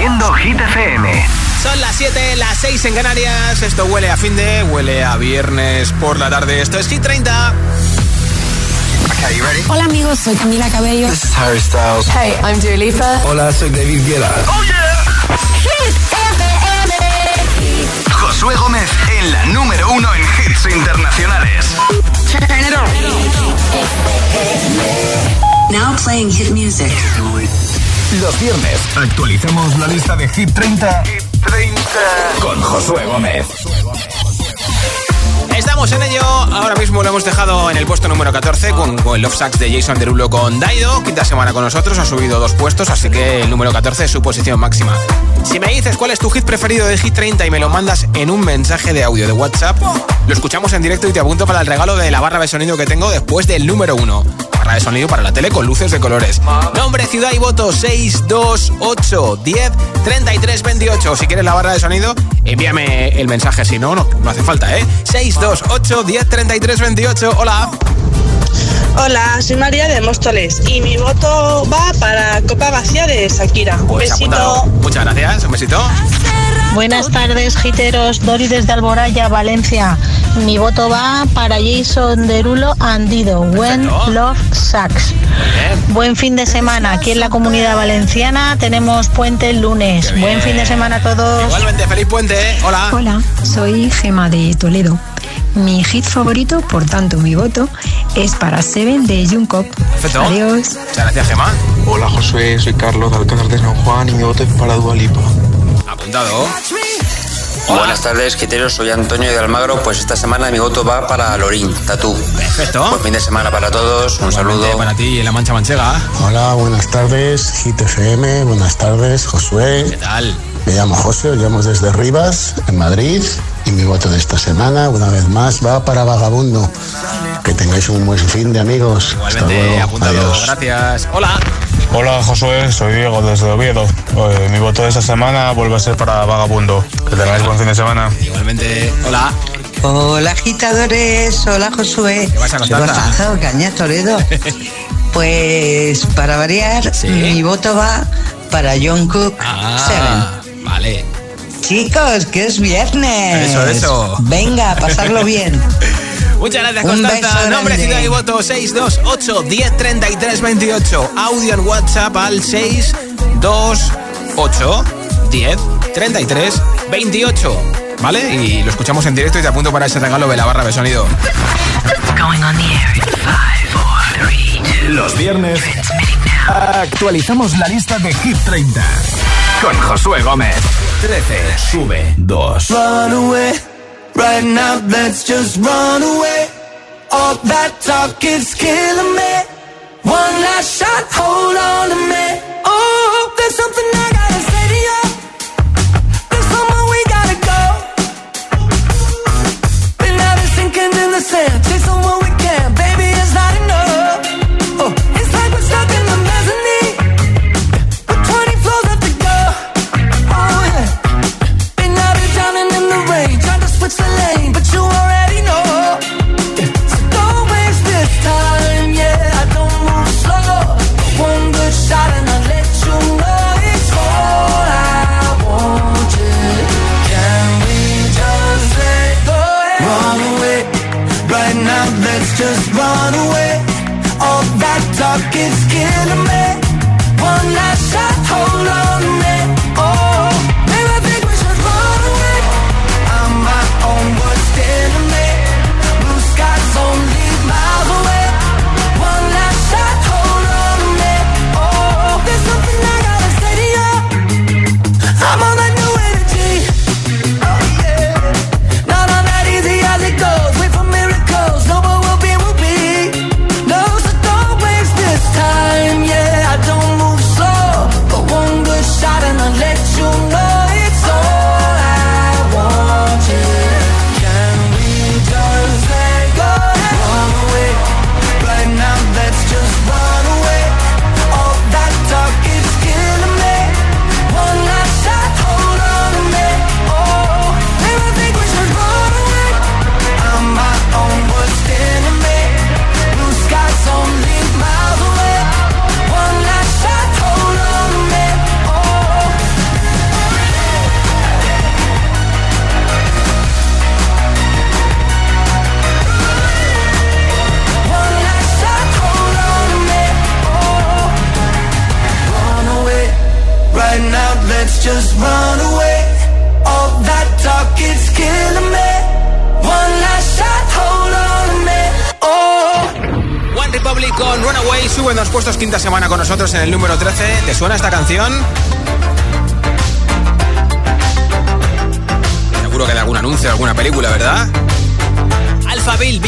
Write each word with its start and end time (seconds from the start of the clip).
Produciendo 0.00 0.32
Hit 0.32 0.58
FM. 0.58 1.28
Son 1.62 1.78
las 1.78 1.94
7, 1.94 2.36
las 2.36 2.56
6 2.56 2.86
en 2.86 2.94
Canarias. 2.94 3.60
Esto 3.60 3.84
huele 3.84 4.10
a 4.10 4.16
fin 4.16 4.34
de, 4.34 4.62
huele 4.62 5.04
a 5.04 5.18
viernes 5.18 5.92
por 6.00 6.18
la 6.18 6.30
tarde. 6.30 6.62
Esto 6.62 6.78
es 6.78 6.88
Hit 6.88 7.02
30. 7.02 7.52
Hola 9.68 9.84
amigos, 9.84 10.18
soy 10.18 10.34
Camila 10.36 10.70
Cabello. 10.70 11.06
This 11.06 11.24
is 11.24 11.36
Harry 11.36 11.60
Styles. 11.60 12.08
Hey, 12.08 12.32
I'm 12.42 12.58
Dua 12.60 12.78
Lipa. 12.78 13.20
Hola, 13.26 13.52
soy 13.52 13.68
David 13.68 14.06
Guetta. 14.06 14.32
Oh 14.48 14.62
yeah. 14.64 15.04
Hit 15.60 15.94
FM. 16.12 16.44
Josué 18.10 18.54
Gómez 18.56 18.88
en 19.18 19.32
la 19.32 19.44
número 19.46 19.92
uno 19.92 20.08
en 20.14 20.22
hits 20.22 20.64
internacionales. 20.74 21.76
Now 25.70 25.94
playing 26.02 26.30
hit 26.30 26.52
music. 26.52 26.90
Los 28.18 28.40
viernes 28.40 28.80
actualizamos 28.96 29.78
la 29.78 29.86
lista 29.86 30.16
de 30.16 30.28
Hit 30.28 30.52
30, 30.52 31.04
Hit 31.04 31.22
30. 31.46 31.80
con 32.40 32.60
Josué 32.60 33.06
Gómez. 33.06 33.46
Estamos 35.56 35.92
en 35.92 36.02
ello. 36.02 36.20
Ahora 36.22 36.74
mismo 36.74 37.04
lo 37.04 37.08
hemos 37.10 37.24
dejado 37.24 37.70
en 37.70 37.76
el 37.76 37.86
puesto 37.86 38.08
número 38.08 38.32
14 38.32 38.70
con, 38.72 38.98
con 38.98 39.14
el 39.14 39.22
Love 39.22 39.36
Sacks 39.36 39.60
de 39.60 39.72
Jason 39.72 39.96
Derulo 39.96 40.28
con 40.28 40.58
Daido. 40.58 41.04
Quinta 41.04 41.24
semana 41.24 41.52
con 41.52 41.62
nosotros, 41.62 41.98
ha 41.98 42.04
subido 42.04 42.40
dos 42.40 42.54
puestos, 42.54 42.90
así 42.90 43.10
que 43.10 43.42
el 43.42 43.50
número 43.50 43.72
14 43.72 44.06
es 44.06 44.10
su 44.10 44.20
posición 44.20 44.58
máxima. 44.58 44.92
Si 45.44 45.60
me 45.60 45.68
dices 45.68 45.96
cuál 45.96 46.10
es 46.10 46.18
tu 46.18 46.30
hit 46.30 46.44
preferido 46.44 46.88
de 46.88 46.98
Hit 46.98 47.14
30 47.14 47.46
y 47.46 47.50
me 47.52 47.60
lo 47.60 47.68
mandas 47.68 48.08
en 48.14 48.30
un 48.30 48.40
mensaje 48.40 48.92
de 48.92 49.04
audio 49.04 49.28
de 49.28 49.32
WhatsApp, 49.32 49.80
lo 50.26 50.34
escuchamos 50.34 50.72
en 50.72 50.82
directo 50.82 51.06
y 51.06 51.12
te 51.12 51.20
apunto 51.20 51.46
para 51.46 51.60
el 51.60 51.66
regalo 51.68 51.94
de 51.94 52.10
la 52.10 52.18
barra 52.18 52.40
de 52.40 52.48
sonido 52.48 52.76
que 52.76 52.86
tengo 52.86 53.08
después 53.08 53.46
del 53.46 53.66
número 53.68 53.94
1. 53.94 54.50
Barra 54.70 54.78
de 54.78 54.84
sonido 54.84 55.08
para 55.08 55.22
la 55.24 55.32
tele 55.32 55.50
con 55.50 55.66
luces 55.66 55.90
de 55.90 55.98
colores. 55.98 56.40
Nombre, 56.76 57.04
ciudad 57.04 57.32
y 57.32 57.38
voto 57.38 57.72
628 57.72 59.40
10 59.42 59.72
33 60.04 60.62
28. 60.62 61.16
Si 61.16 61.26
quieres 61.26 61.44
la 61.44 61.54
barra 61.54 61.72
de 61.72 61.80
sonido, 61.80 62.14
envíame 62.44 63.08
el 63.20 63.26
mensaje. 63.26 63.64
Si 63.64 63.80
no, 63.80 63.96
no, 63.96 64.06
no 64.22 64.30
hace 64.30 64.44
falta, 64.44 64.78
¿eh? 64.78 64.86
628 65.02 66.04
10 66.04 66.28
33 66.28 66.80
28. 66.82 67.34
Hola. 67.36 67.68
Hola, 68.96 69.42
soy 69.42 69.56
María 69.56 69.88
de 69.88 70.00
Móstoles 70.02 70.62
y 70.68 70.80
mi 70.80 70.96
voto 70.98 71.66
va 71.68 71.90
para 71.98 72.40
Copa 72.42 72.70
Vacía 72.70 73.08
de 73.08 73.28
Shakira. 73.28 73.76
Pues 73.88 74.10
besito. 74.10 74.36
apuntado. 74.36 74.66
Muchas 74.82 75.04
gracias. 75.04 75.42
Un 75.42 75.50
besito. 75.50 75.82
Buenas 76.74 77.10
tardes, 77.10 77.56
giteros. 77.56 78.20
Dori 78.20 78.46
desde 78.46 78.72
Alboraya, 78.72 79.28
Valencia. 79.28 79.98
Mi 80.44 80.58
voto 80.58 80.88
va 80.88 81.26
para 81.34 81.56
Jason 81.56 82.28
Derulo 82.28 82.74
Andido. 82.78 83.40
When. 83.40 83.86
Love 84.08 84.38
Sucks. 84.52 85.14
Buen 85.88 86.14
fin 86.14 86.36
de 86.36 86.46
semana. 86.46 86.92
Aquí 86.92 87.10
en 87.10 87.20
la 87.20 87.28
comunidad 87.28 87.74
valenciana 87.74 88.56
tenemos 88.58 89.08
puente 89.08 89.50
el 89.50 89.60
lunes. 89.60 90.14
Buen 90.20 90.40
fin 90.40 90.56
de 90.56 90.64
semana 90.64 90.96
a 90.96 91.00
todos. 91.00 91.44
Igualmente, 91.46 91.86
feliz 91.88 92.06
puente. 92.06 92.36
Hola. 92.64 92.90
Hola, 92.92 93.22
soy 93.42 93.90
Gema 93.90 94.30
de 94.30 94.54
Toledo. 94.54 94.98
Mi 95.54 95.82
hit 95.82 96.04
favorito, 96.04 96.60
por 96.60 96.86
tanto 96.86 97.18
mi 97.18 97.34
voto, 97.34 97.68
es 98.14 98.36
para 98.36 98.62
Seven 98.62 99.06
de 99.06 99.26
Jungkook. 99.26 99.66
Perfecto. 99.74 100.22
Adiós. 100.22 100.76
Muchas 100.78 100.96
gracias, 100.96 101.28
Gemma. 101.28 101.52
Hola, 101.86 102.08
Josué, 102.08 102.58
soy 102.60 102.74
Carlos 102.74 103.10
de 103.10 103.16
Alcázar 103.18 103.48
de 103.48 103.58
San 103.58 103.74
Juan 103.82 104.08
y 104.08 104.12
mi 104.12 104.22
voto 104.22 104.44
es 104.44 104.52
para 104.54 104.74
Dualipa. 104.74 105.20
Apuntado. 105.90 106.46
Buenas 107.68 108.00
tardes, 108.00 108.36
quiteros. 108.36 108.74
Soy 108.74 108.90
Antonio 108.90 109.28
de 109.30 109.38
Almagro. 109.38 109.82
Pues 109.82 109.98
esta 109.98 110.14
semana 110.14 110.48
mi 110.52 110.60
voto 110.60 110.84
va 110.84 111.06
para 111.08 111.36
Lorín, 111.36 111.74
Tatú. 111.84 112.14
Perfecto. 112.36 112.88
Buen 112.90 113.02
fin 113.02 113.12
de 113.12 113.20
semana 113.20 113.50
para 113.50 113.70
todos. 113.72 114.20
Un 114.20 114.28
Igualmente 114.30 114.62
saludo. 114.66 114.78
para 114.78 114.94
ti 114.94 115.18
en 115.18 115.24
la 115.24 115.32
Mancha 115.32 115.52
Manchega. 115.52 116.00
Hola, 116.24 116.54
buenas 116.54 116.88
tardes, 116.90 117.52
Hit 117.64 117.80
FM, 117.80 118.44
buenas 118.44 118.76
tardes, 118.78 119.22
¿Qué 119.24 119.28
Josué. 119.28 119.98
tal? 120.00 120.32
Me 120.66 120.74
llamo 120.74 120.94
José, 120.94 121.30
os 121.30 121.38
llamo 121.38 121.60
desde 121.62 121.90
Rivas, 121.92 122.54
en 122.68 122.78
Madrid, 122.78 123.24
y 123.64 123.70
mi 123.72 123.82
voto 123.84 124.08
de 124.10 124.18
esta 124.18 124.38
semana, 124.38 124.88
una 124.90 125.08
vez 125.08 125.26
más, 125.28 125.64
va 125.64 125.84
para 125.84 126.04
Vagabundo. 126.04 126.70
Que 127.42 127.52
tengáis 127.54 127.88
un 127.88 128.06
buen 128.06 128.18
fin 128.18 128.52
de 128.52 128.60
amigos. 128.60 129.16
Hasta 129.24 129.38
Igualmente, 129.40 129.66
luego. 129.68 129.82
apuntado. 129.84 130.20
Adiós. 130.20 130.42
Gracias. 130.46 131.08
Hola. 131.12 131.40
Hola 131.92 132.22
Josué, 132.22 132.70
soy 132.70 132.94
Diego 132.94 133.20
desde 133.22 133.50
Oviedo. 133.50 133.84
Eh, 133.84 134.48
mi 134.50 134.58
voto 134.58 134.82
de 134.82 134.88
esta 134.88 135.02
semana 135.02 135.50
vuelve 135.52 135.76
a 135.76 135.80
ser 135.80 135.96
para 135.96 136.24
Vagabundo. 136.24 136.84
Que 137.08 137.16
tengáis 137.16 137.44
buen 137.44 137.58
fin 137.58 137.66
de 137.66 137.74
semana. 137.74 138.10
Igualmente. 138.20 138.92
Hola. 139.06 139.32
Hola 139.82 140.30
agitadores, 140.32 141.46
hola 141.46 141.70
Josué. 141.74 142.28
¿Qué 142.32 142.38
pasa, 142.38 142.58
Constanza? 142.58 142.92
Bajado, 142.94 143.40
Cañas 143.40 143.74
Toledo. 143.74 144.18
Pues 145.12 146.06
para 146.14 146.36
variar, 146.36 146.94
Sí. 146.94 147.08
mi 147.08 147.42
voto 147.42 147.74
va 147.74 148.06
para 148.52 148.74
John 148.80 149.08
Cook 149.08 149.34
Ah, 149.40 150.40
vale. 150.62 151.04
Chicos, 151.62 152.26
que 152.26 152.46
es 152.46 152.60
viernes. 152.60 153.50
Eso, 153.50 153.66
eso. 153.66 154.16
Venga, 154.20 154.76
pasarlo 154.76 155.24
bien. 155.24 155.60
Muchas 156.40 156.62
gracias, 156.62 156.84
Un 156.84 156.90
Constanza. 156.90 157.38
beso 157.38 157.50
Nombre, 157.50 157.76
ciudad 157.76 158.00
y 158.00 158.08
voto 158.08 158.42
628 158.42 159.42
1033 159.44 160.40
28. 160.40 161.10
Audio 161.16 161.54
en 161.54 161.60
WhatsApp 161.60 162.16
al 162.16 162.42
628 162.42 164.84
1033 165.30 166.62
28. 166.90 167.62
¿Vale? 168.00 168.34
Y 168.34 168.62
lo 168.62 168.70
escuchamos 168.70 169.04
en 169.04 169.14
directo 169.14 169.38
y 169.38 169.42
te 169.42 169.48
apunto 169.48 169.70
para 169.70 169.84
ese 169.86 169.98
regalo 170.00 170.26
de 170.28 170.36
la 170.38 170.46
barra 170.46 170.64
de 170.64 170.72
sonido. 170.72 171.06
Going 172.18 172.42
on 172.42 172.56
the 172.56 172.64
air 172.64 172.96
in 172.96 173.02
five, 173.02 173.68
four, 173.70 174.00
three, 174.26 174.62
two. 174.62 174.88
Los 174.92 175.14
viernes 175.18 175.60
actualizamos 176.48 177.58
la 177.58 177.68
lista 177.68 177.98
de 177.98 178.14
Hit 178.14 178.38
30 178.46 178.82
con 179.60 179.78
Josué 179.78 180.22
Gómez. 180.22 180.56
13 181.02 181.58
sube 181.70 182.14
2. 182.16 182.66
Right 184.20 184.44
now 184.44 184.74
let's 184.86 185.24
just 185.24 185.56
run 185.56 186.02
away. 186.02 186.48
All 187.10 187.36
that 187.36 187.72
talk 187.80 188.22
is 188.22 188.52
killing 188.54 189.12
me. 189.16 189.34
One 190.04 190.34
last 190.44 190.76
shot, 190.76 191.04
hold 191.08 191.56
on 191.56 191.88
to 191.88 191.96
me. 191.96 192.26
Oh, 192.68 193.32
there's 193.38 193.56
something 193.56 193.99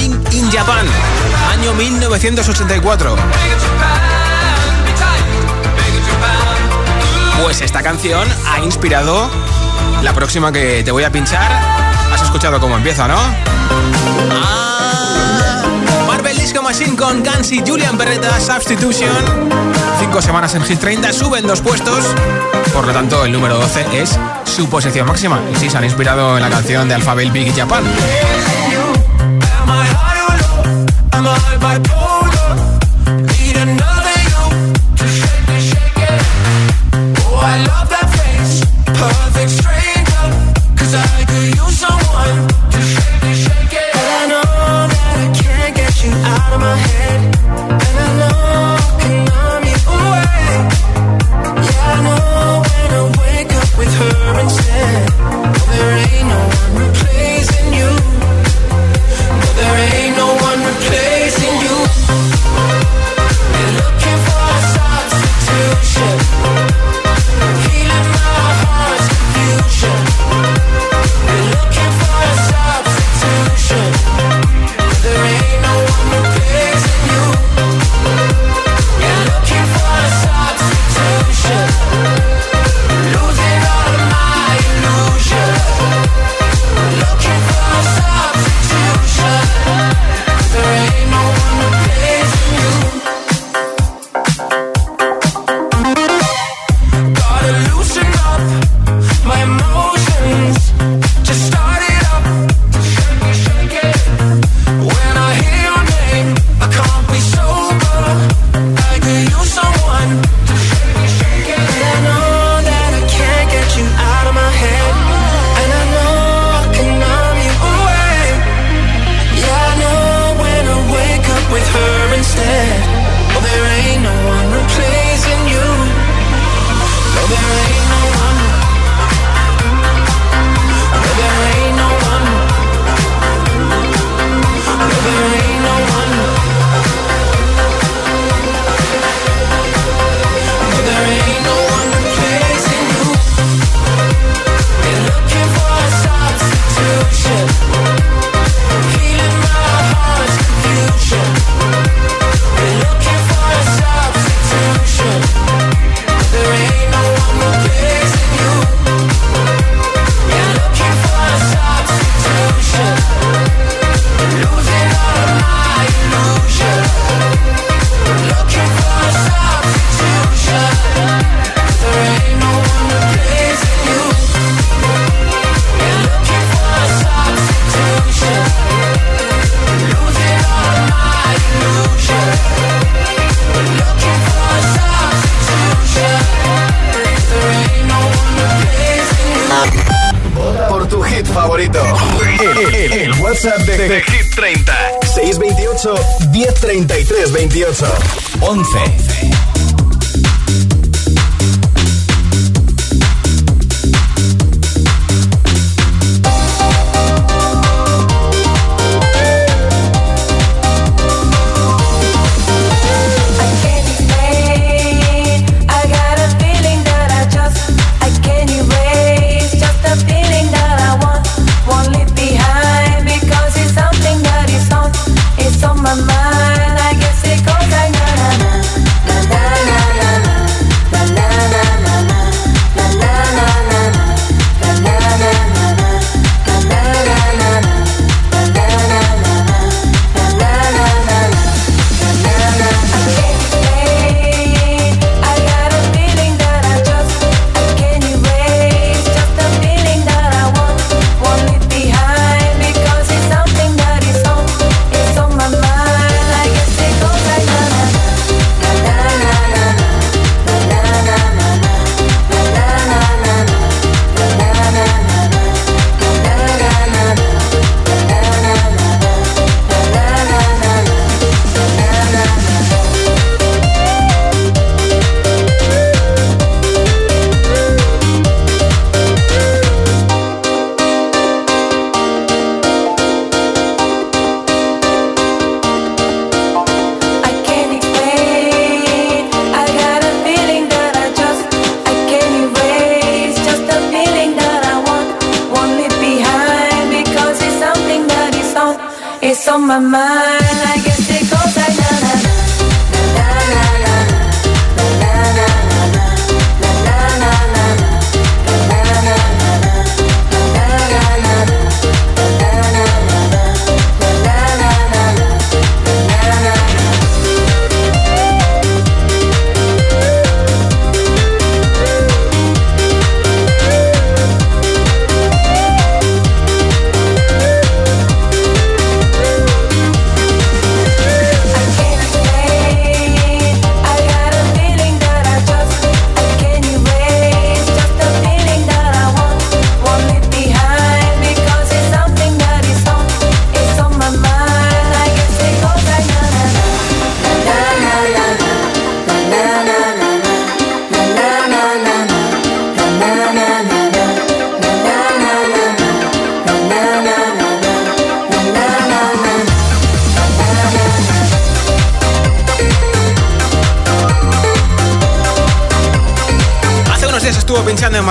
Living 0.02 0.20
in 0.32 0.50
Japan, 0.50 0.84
año 1.52 1.72
1984. 1.74 3.16
Pues 7.40 7.60
esta 7.60 7.82
canción 7.82 8.26
ha 8.48 8.58
inspirado 8.60 9.30
la 10.02 10.12
próxima 10.12 10.50
que 10.50 10.82
te 10.82 10.90
voy 10.90 11.04
a 11.04 11.12
pinchar. 11.12 11.52
Has 12.12 12.22
escuchado 12.22 12.58
cómo 12.58 12.76
empieza, 12.76 13.06
¿no? 13.06 13.16
Ah, 14.30 15.62
Marvel 16.08 16.36
Disco 16.36 16.62
Machine 16.62 16.96
con 16.96 17.22
Kansi, 17.22 17.62
Julian 17.64 17.96
Berreta, 17.96 18.40
Substitution. 18.40 19.52
Cinco 20.00 20.20
semanas 20.20 20.52
en 20.56 20.64
Hit 20.64 20.80
30, 20.80 21.12
suben 21.12 21.46
dos 21.46 21.60
puestos. 21.60 22.04
Por 22.72 22.88
lo 22.88 22.92
tanto, 22.92 23.24
el 23.24 23.30
número 23.30 23.56
12 23.56 24.02
es 24.02 24.18
su 24.44 24.68
posición 24.68 25.06
máxima. 25.06 25.40
Y 25.52 25.56
sí, 25.56 25.70
se 25.70 25.76
han 25.76 25.84
inspirado 25.84 26.36
en 26.36 26.42
la 26.42 26.50
canción 26.50 26.88
de 26.88 26.94
Alphabet 26.94 27.30
Big 27.32 27.54
Japan. 27.54 27.84
am 31.26 31.28
I 31.28 31.78
bipolar? 31.78 32.52
Need 33.30 33.56
another 33.56 34.16
you 34.30 34.44
to 34.96 35.06
shake 35.06 35.48
it, 35.48 35.62
shake 35.70 35.98
it. 36.10 36.20
Oh, 37.20 37.40
I 37.40 37.64
love. 37.66 37.81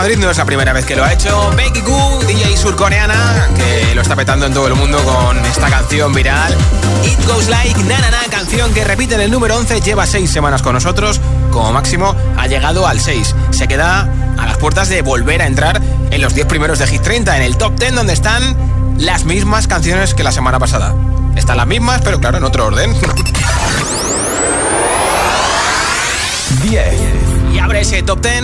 Madrid, 0.01 0.17
no 0.17 0.31
es 0.31 0.37
la 0.39 0.45
primera 0.45 0.73
vez 0.73 0.83
que 0.83 0.95
lo 0.95 1.03
ha 1.03 1.13
hecho. 1.13 1.51
Becky 1.55 1.81
Goo, 1.81 2.23
DJ 2.25 2.57
surcoreana, 2.57 3.47
que 3.55 3.93
lo 3.93 4.01
está 4.01 4.15
petando 4.15 4.47
en 4.47 4.53
todo 4.55 4.65
el 4.65 4.73
mundo 4.73 4.97
con 5.03 5.37
esta 5.45 5.69
canción 5.69 6.11
viral. 6.11 6.57
It 7.05 7.23
Goes 7.27 7.47
Like 7.47 7.83
Na 7.83 7.99
Na 7.99 8.09
Na, 8.09 8.17
canción 8.31 8.73
que 8.73 8.83
repite 8.83 9.13
en 9.13 9.21
el 9.21 9.29
número 9.29 9.55
11, 9.57 9.79
lleva 9.81 10.07
seis 10.07 10.31
semanas 10.31 10.63
con 10.63 10.73
nosotros. 10.73 11.21
Como 11.51 11.71
máximo 11.71 12.15
ha 12.35 12.47
llegado 12.47 12.87
al 12.87 12.99
6. 12.99 13.35
Se 13.51 13.67
queda 13.67 14.09
a 14.39 14.45
las 14.47 14.57
puertas 14.57 14.89
de 14.89 15.03
volver 15.03 15.43
a 15.43 15.45
entrar 15.45 15.79
en 16.09 16.19
los 16.19 16.33
10 16.33 16.47
primeros 16.47 16.79
de 16.79 16.87
Hit 16.87 17.03
30, 17.03 17.37
en 17.37 17.43
el 17.43 17.57
top 17.57 17.77
10 17.77 17.93
donde 17.93 18.13
están 18.13 18.57
las 18.97 19.25
mismas 19.25 19.67
canciones 19.67 20.15
que 20.15 20.23
la 20.23 20.31
semana 20.31 20.57
pasada. 20.57 20.95
Están 21.35 21.57
las 21.57 21.67
mismas, 21.67 22.01
pero 22.03 22.19
claro, 22.19 22.39
en 22.39 22.43
otro 22.43 22.65
orden. 22.65 22.91
10. 26.63 26.85
Y 27.53 27.59
abre 27.59 27.81
ese 27.81 28.01
top 28.01 28.21
10, 28.21 28.43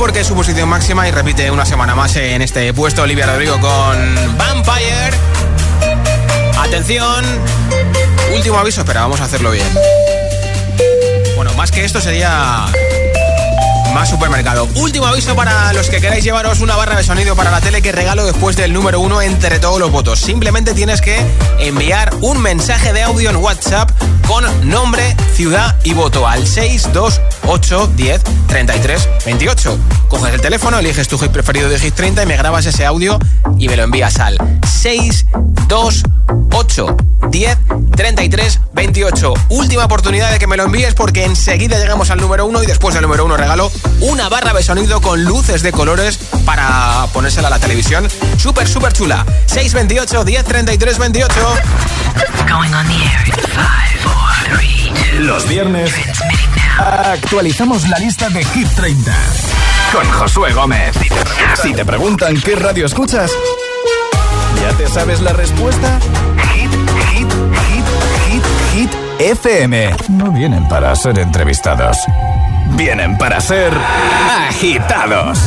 porque 0.00 0.20
es 0.20 0.26
su 0.26 0.34
posición 0.34 0.66
máxima 0.66 1.06
y 1.06 1.10
repite 1.10 1.50
una 1.50 1.66
semana 1.66 1.94
más 1.94 2.16
en 2.16 2.40
este 2.40 2.72
puesto 2.72 3.02
Olivia 3.02 3.26
Rodrigo 3.26 3.60
con 3.60 4.38
Vampire. 4.38 5.10
Atención, 6.58 7.22
Último 8.34 8.56
aviso, 8.56 8.80
espera, 8.80 9.02
vamos 9.02 9.20
a 9.20 9.24
hacerlo 9.24 9.50
bien. 9.50 9.66
Bueno, 11.36 11.52
más 11.52 11.70
que 11.70 11.84
esto 11.84 12.00
sería 12.00 12.64
más 13.92 14.10
supermercado. 14.10 14.68
Último 14.76 15.06
aviso 15.06 15.34
para 15.34 15.72
los 15.72 15.88
que 15.88 16.00
queráis 16.00 16.22
llevaros 16.24 16.60
una 16.60 16.76
barra 16.76 16.96
de 16.96 17.04
sonido 17.04 17.36
para 17.36 17.50
la 17.50 17.60
tele 17.60 17.82
que 17.82 17.92
regalo 17.92 18.24
después 18.24 18.56
del 18.56 18.72
número 18.72 19.00
uno 19.00 19.20
entre 19.22 19.58
todos 19.58 19.78
los 19.78 19.90
votos. 19.90 20.20
Simplemente 20.20 20.74
tienes 20.74 21.00
que 21.00 21.18
enviar 21.58 22.14
un 22.20 22.40
mensaje 22.40 22.92
de 22.92 23.02
audio 23.02 23.30
en 23.30 23.36
WhatsApp 23.36 23.90
con 24.26 24.44
nombre, 24.68 25.16
ciudad 25.34 25.76
y 25.84 25.94
voto 25.94 26.26
al 26.26 26.46
628 26.46 27.92
10 27.96 28.22
33 28.46 29.08
28. 29.26 29.78
Coges 30.08 30.34
el 30.34 30.40
teléfono, 30.40 30.78
eliges 30.78 31.08
tu 31.08 31.18
hit 31.18 31.30
preferido 31.30 31.68
de 31.68 31.78
Hit 31.78 31.94
30 31.94 32.22
y 32.22 32.26
me 32.26 32.36
grabas 32.36 32.66
ese 32.66 32.86
audio 32.86 33.18
y 33.58 33.68
me 33.68 33.76
lo 33.76 33.84
envías 33.84 34.18
al 34.20 34.38
628 34.66 36.96
10 37.30 37.58
33 37.96 38.56
28. 38.56 38.69
Última 39.48 39.84
oportunidad 39.84 40.30
de 40.30 40.38
que 40.38 40.46
me 40.46 40.56
lo 40.56 40.64
envíes 40.64 40.94
porque 40.94 41.24
enseguida 41.24 41.78
llegamos 41.78 42.10
al 42.10 42.20
número 42.20 42.46
uno 42.46 42.62
y 42.62 42.66
después 42.66 42.94
del 42.94 43.02
número 43.02 43.24
uno 43.24 43.36
regalo 43.36 43.70
una 44.00 44.28
barra 44.28 44.52
de 44.52 44.62
sonido 44.62 45.00
con 45.00 45.24
luces 45.24 45.62
de 45.62 45.72
colores 45.72 46.18
para 46.44 47.06
ponérsela 47.12 47.48
a 47.48 47.50
la 47.50 47.58
televisión. 47.58 48.08
Súper, 48.38 48.66
súper 48.68 48.92
chula. 48.92 49.26
628 49.46 50.24
10 50.24 50.44
33 50.44 50.98
28. 50.98 51.34
Going 52.48 52.72
on 52.74 52.86
the 52.86 52.94
air 52.94 53.26
in 53.26 53.34
five, 53.34 54.00
four, 54.02 54.56
three, 54.56 54.92
two. 54.94 55.22
Los 55.24 55.46
viernes 55.46 55.92
actualizamos 56.78 57.88
la 57.88 57.98
lista 57.98 58.28
de 58.30 58.44
Hit 58.44 58.68
30 58.74 59.12
con 59.92 60.10
Josué 60.10 60.52
Gómez. 60.52 60.96
Si 61.60 61.74
te 61.74 61.84
preguntan 61.84 62.40
qué 62.40 62.56
radio 62.56 62.86
escuchas, 62.86 63.30
¿ya 64.60 64.76
te 64.76 64.88
sabes 64.88 65.20
la 65.20 65.32
respuesta? 65.32 65.98
FM. 69.20 69.94
No 70.08 70.32
vienen 70.32 70.66
para 70.66 70.96
ser 70.96 71.18
entrevistados, 71.18 71.98
vienen 72.74 73.18
para 73.18 73.38
ser 73.40 73.70
agitados. 74.48 75.46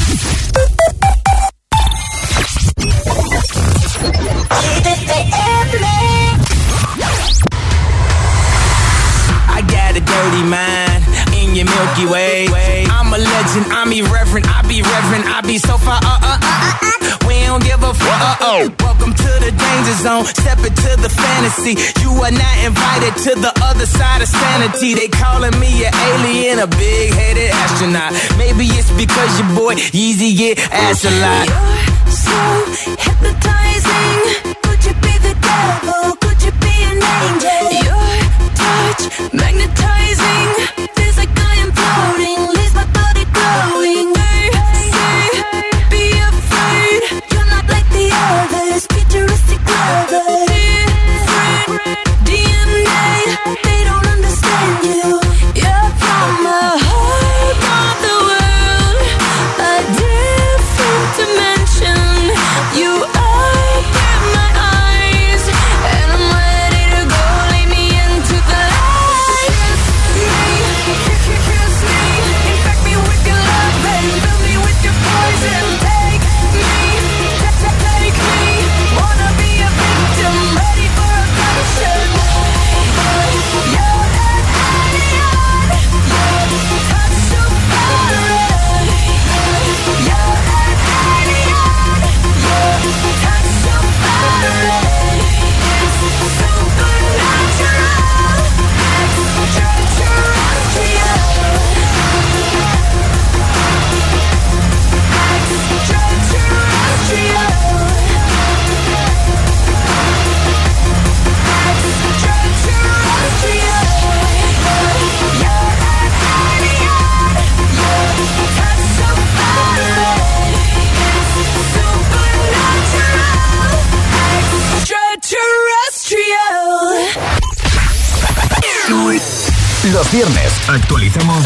Milky 11.81 12.05
Way. 12.05 12.45
I'm 12.93 13.09
a 13.09 13.17
legend, 13.17 13.65
I'm 13.73 13.89
irreverent, 13.91 14.45
I 14.45 14.61
be 14.69 14.85
reverent, 14.85 15.25
I 15.25 15.41
be 15.41 15.57
so 15.57 15.81
far. 15.81 15.97
Uh, 15.97 16.13
uh, 16.21 16.37
uh, 16.37 16.77
uh, 16.77 16.93
uh. 16.93 17.27
We 17.27 17.41
don't 17.49 17.63
give 17.65 17.81
a 17.81 17.93
fuck. 17.93 18.21
Uh, 18.21 18.37
oh. 18.45 18.69
Welcome 18.85 19.17
to 19.17 19.31
the 19.41 19.49
danger 19.49 19.97
zone, 19.97 20.25
step 20.25 20.61
into 20.61 20.93
the 21.01 21.09
fantasy. 21.09 21.73
You 22.05 22.13
are 22.21 22.29
not 22.29 22.55
invited 22.61 23.17
to 23.25 23.31
the 23.33 23.49
other 23.65 23.87
side 23.89 24.21
of 24.21 24.29
sanity. 24.29 24.93
They 24.93 25.07
calling 25.09 25.57
me 25.57 25.85
an 25.89 25.93
alien, 26.05 26.59
a 26.59 26.67
big 26.67 27.13
headed 27.17 27.49
astronaut. 27.49 28.13
Maybe 28.37 28.69
it's 28.77 28.93
because 28.93 29.31
your 29.41 29.49
boy 29.57 29.73
Yeezy 29.89 30.37
get 30.37 30.61
asked 30.69 31.05
a 31.05 31.13
lot. 31.17 31.49
You're 31.49 32.13
so 32.13 32.41
hypnotizing. 33.01 34.53
Could 34.61 34.81
you 34.85 34.93
be 35.01 35.13
the 35.17 35.33
devil? 35.33 36.13
Could 36.21 36.45
you 36.45 36.53
be 36.61 36.75
an 36.85 37.01
angel? 37.01 37.73
Your 37.89 38.05
touch 38.53 39.33
magnetizing. 39.33 41.00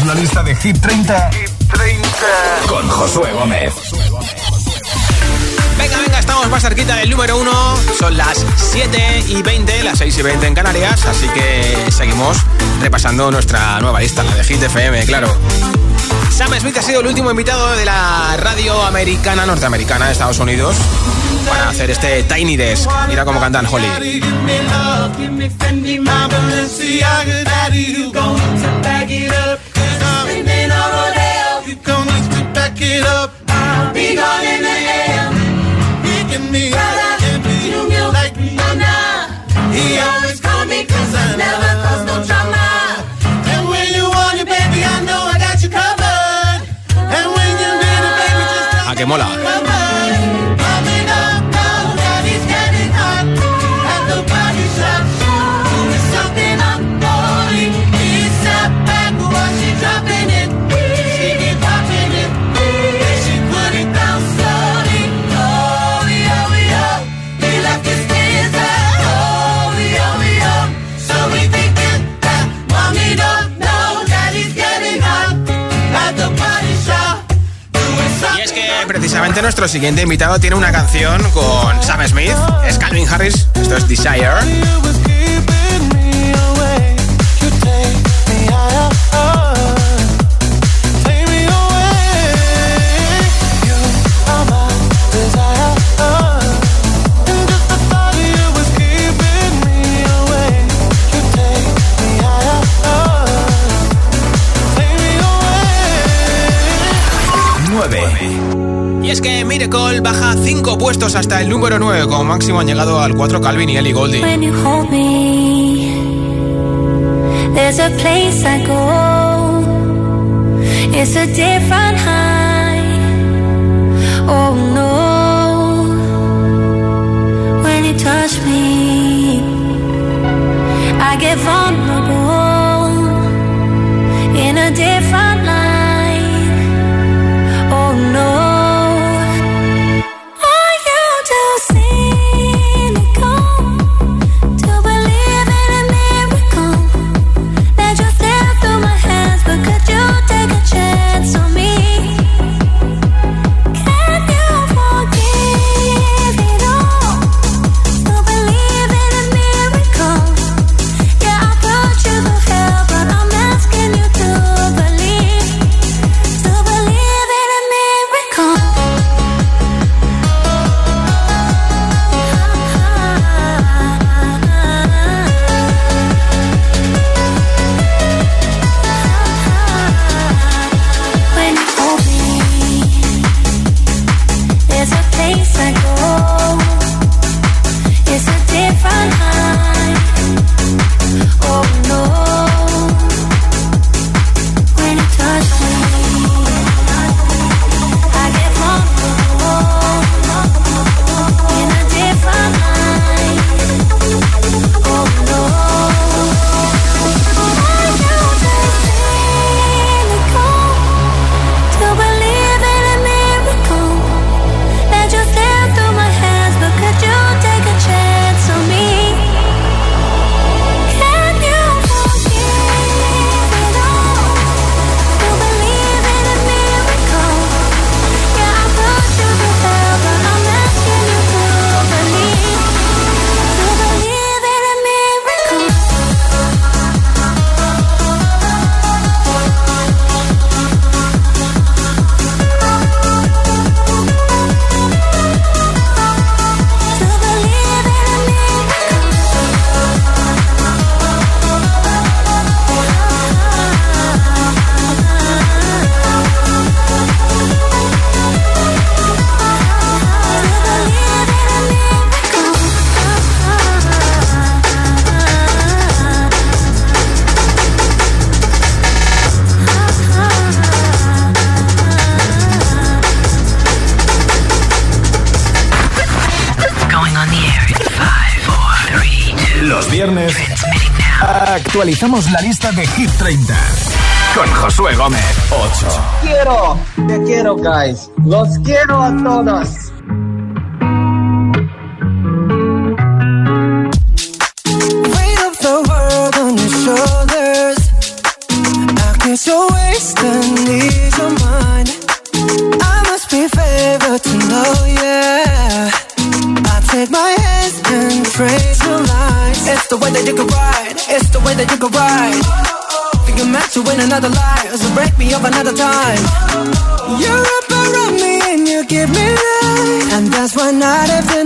La 0.06 0.14
lista 0.14 0.42
de 0.42 0.54
Hit 0.54 0.78
30, 0.80 1.30
con 2.68 2.88
Josué 2.88 3.32
Gómez. 3.32 3.72
Venga, 5.78 5.98
venga, 5.98 6.18
estamos 6.20 6.48
más 6.48 6.62
cerquita 6.62 6.94
del 6.96 7.10
número 7.10 7.36
uno. 7.36 7.76
Son 7.98 8.16
las 8.16 8.44
7 8.56 9.24
y 9.28 9.42
20, 9.42 9.82
las 9.82 9.98
6 9.98 10.18
y 10.18 10.22
20 10.22 10.46
en 10.46 10.54
Canarias. 10.54 11.04
Así 11.06 11.26
que 11.28 11.90
seguimos 11.90 12.38
repasando 12.80 13.30
nuestra 13.32 13.80
nueva 13.80 14.00
lista, 14.00 14.22
la 14.22 14.34
de 14.34 14.44
Hit 14.44 14.62
FM, 14.62 15.06
claro. 15.06 15.34
Sam 16.30 16.52
Smith 16.60 16.76
ha 16.76 16.82
sido 16.82 17.00
el 17.00 17.06
último 17.08 17.30
invitado 17.30 17.72
de 17.72 17.84
la 17.84 18.36
radio 18.38 18.80
americana, 18.82 19.44
norteamericana 19.44 20.06
de 20.06 20.12
Estados 20.12 20.38
Unidos, 20.38 20.76
para 21.48 21.70
hacer 21.70 21.90
este 21.90 22.22
Tiny 22.22 22.56
Desk. 22.56 22.88
Mira 23.08 23.24
cómo 23.24 23.40
cantan 23.40 23.66
Holly. 23.66 24.20
Que 48.96 49.04
mola. 49.04 49.35
Y 78.36 78.40
es 78.40 78.52
que 78.52 78.68
precisamente 78.86 79.42
nuestro 79.42 79.68
siguiente 79.68 80.02
invitado 80.02 80.38
tiene 80.38 80.56
una 80.56 80.72
canción 80.72 81.22
con 81.32 81.82
Sam 81.82 82.06
Smith, 82.08 82.36
es 82.66 82.78
Calvin 82.78 83.08
Harris, 83.08 83.48
esto 83.54 83.76
es 83.76 83.88
Desire. 83.88 85.15
Baja 110.06 110.36
5 110.40 110.78
puestos 110.78 111.16
hasta 111.16 111.40
el 111.40 111.48
número 111.48 111.80
9. 111.80 112.06
Como 112.06 112.22
máximo 112.22 112.60
han 112.60 112.68
llegado 112.68 113.00
al 113.00 113.16
4 113.16 113.40
Calvin 113.40 113.70
y 113.70 113.76
Ellie 113.76 113.92
Goldie. 113.92 114.22
When 114.22 114.40
you 114.40 114.52
hold 114.64 114.88
me, 114.88 115.90
there's 117.54 117.80
a 117.80 117.90
place 117.90 118.44
I 118.44 118.64
go. 118.64 119.64
It's 120.92 121.16
a 121.16 121.26
different 121.26 121.98
high. 121.98 122.86
Oh 124.28 124.54
no. 124.76 124.92
When 127.64 127.84
you 127.84 127.94
touch 127.98 128.40
me, 128.44 129.42
I 131.00 131.16
get 131.18 131.36
vulnerable 131.38 132.15
actualizamos 281.86 282.28
la 282.32 282.40
lista 282.40 282.72
de 282.72 282.84
Hit 282.84 283.10
30 283.12 283.54
con 284.34 284.52
Josué 284.54 284.96
Gómez. 284.96 285.22
8. 285.52 285.86
quiero, 286.20 286.78
te 287.06 287.22
quiero, 287.22 287.54
guys. 287.54 288.10
Los 288.24 288.48
quiero 288.64 289.00
a 289.00 289.10
todos. 289.22 289.68
Weight 295.14 295.40
of 295.46 295.58
the 295.60 295.84
world 295.88 296.36
on 296.40 296.56
your 296.56 296.70
shoulders. 296.82 297.78
Against 299.14 299.46
your 299.46 299.70
waist 299.70 300.18
and 300.18 300.68
ease 300.68 301.16
your 301.16 301.30
mind. 301.38 301.88
I 302.82 303.02
must 303.08 303.30
be 303.30 303.46
favored 303.46 304.22
to 304.24 304.38
know, 304.48 304.86
yeah. 304.86 305.90
I 306.66 306.80
take 306.90 307.10
my 307.10 307.30
hands 307.38 307.80
and 307.92 308.26
trace 308.26 308.84
your 308.84 309.02
lines. 309.06 309.68
It's 309.68 309.86
the 309.86 309.98
way 309.98 310.10
that 310.10 310.26
you 310.26 310.34
can 310.34 310.48
ride. 310.48 310.65
Win 313.96 314.06
another 314.06 314.28
life, 314.28 314.74
so 314.76 314.94
break 314.94 315.16
me 315.18 315.32
up 315.32 315.44
another 315.44 315.72
time. 315.72 316.22
You're 317.20 317.46
around 317.70 318.16
me 318.16 318.40
and 318.52 318.68
you 318.68 318.84
give 318.86 319.10
me 319.10 319.26
life, 319.34 320.12
and 320.12 320.26
that's 320.28 320.56
why 320.56 320.70
night 320.70 321.10
after 321.10 321.45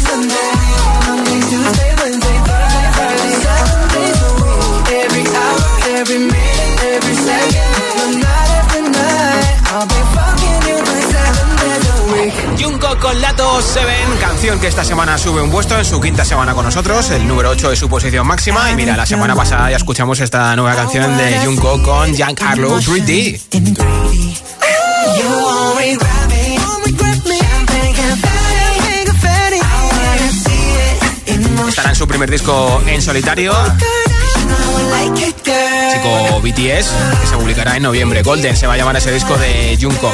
Junko 13.11 13.19
con 13.19 13.21
Lato 13.21 13.61
7, 13.61 13.87
canción 14.19 14.59
que 14.59 14.67
esta 14.67 14.85
semana 14.85 15.17
sube 15.17 15.41
un 15.41 15.51
puesto 15.51 15.77
en 15.77 15.83
su 15.83 15.99
quinta 15.99 16.23
semana 16.23 16.53
con 16.53 16.63
nosotros, 16.63 17.09
el 17.09 17.27
número 17.27 17.49
8 17.49 17.71
de 17.71 17.75
su 17.75 17.89
posición 17.89 18.25
máxima. 18.25 18.71
Y 18.71 18.75
mira, 18.75 18.95
la 18.95 19.05
semana 19.05 19.35
pasada 19.35 19.69
ya 19.69 19.77
escuchamos 19.77 20.19
esta 20.21 20.55
nueva 20.55 20.75
canción 20.75 21.17
de 21.17 21.39
Junko 21.43 21.81
con 21.83 22.13
3D. 22.13 23.41
It 23.51 23.67
in 31.27 31.55
motion. 31.55 31.69
Estará 31.69 31.89
en 31.89 31.95
su 31.95 32.07
primer 32.07 32.31
disco 32.31 32.81
en 32.87 33.01
solitario, 33.01 33.53
chico 35.93 36.41
BTS, 36.41 36.89
que 37.21 37.27
se 37.27 37.35
publicará 37.35 37.75
en 37.75 37.83
noviembre. 37.83 38.23
Golden 38.23 38.55
se 38.55 38.67
va 38.67 38.73
a 38.73 38.77
llamar 38.77 38.95
ese 38.95 39.11
disco 39.11 39.37
de 39.37 39.77
Junko. 39.81 40.13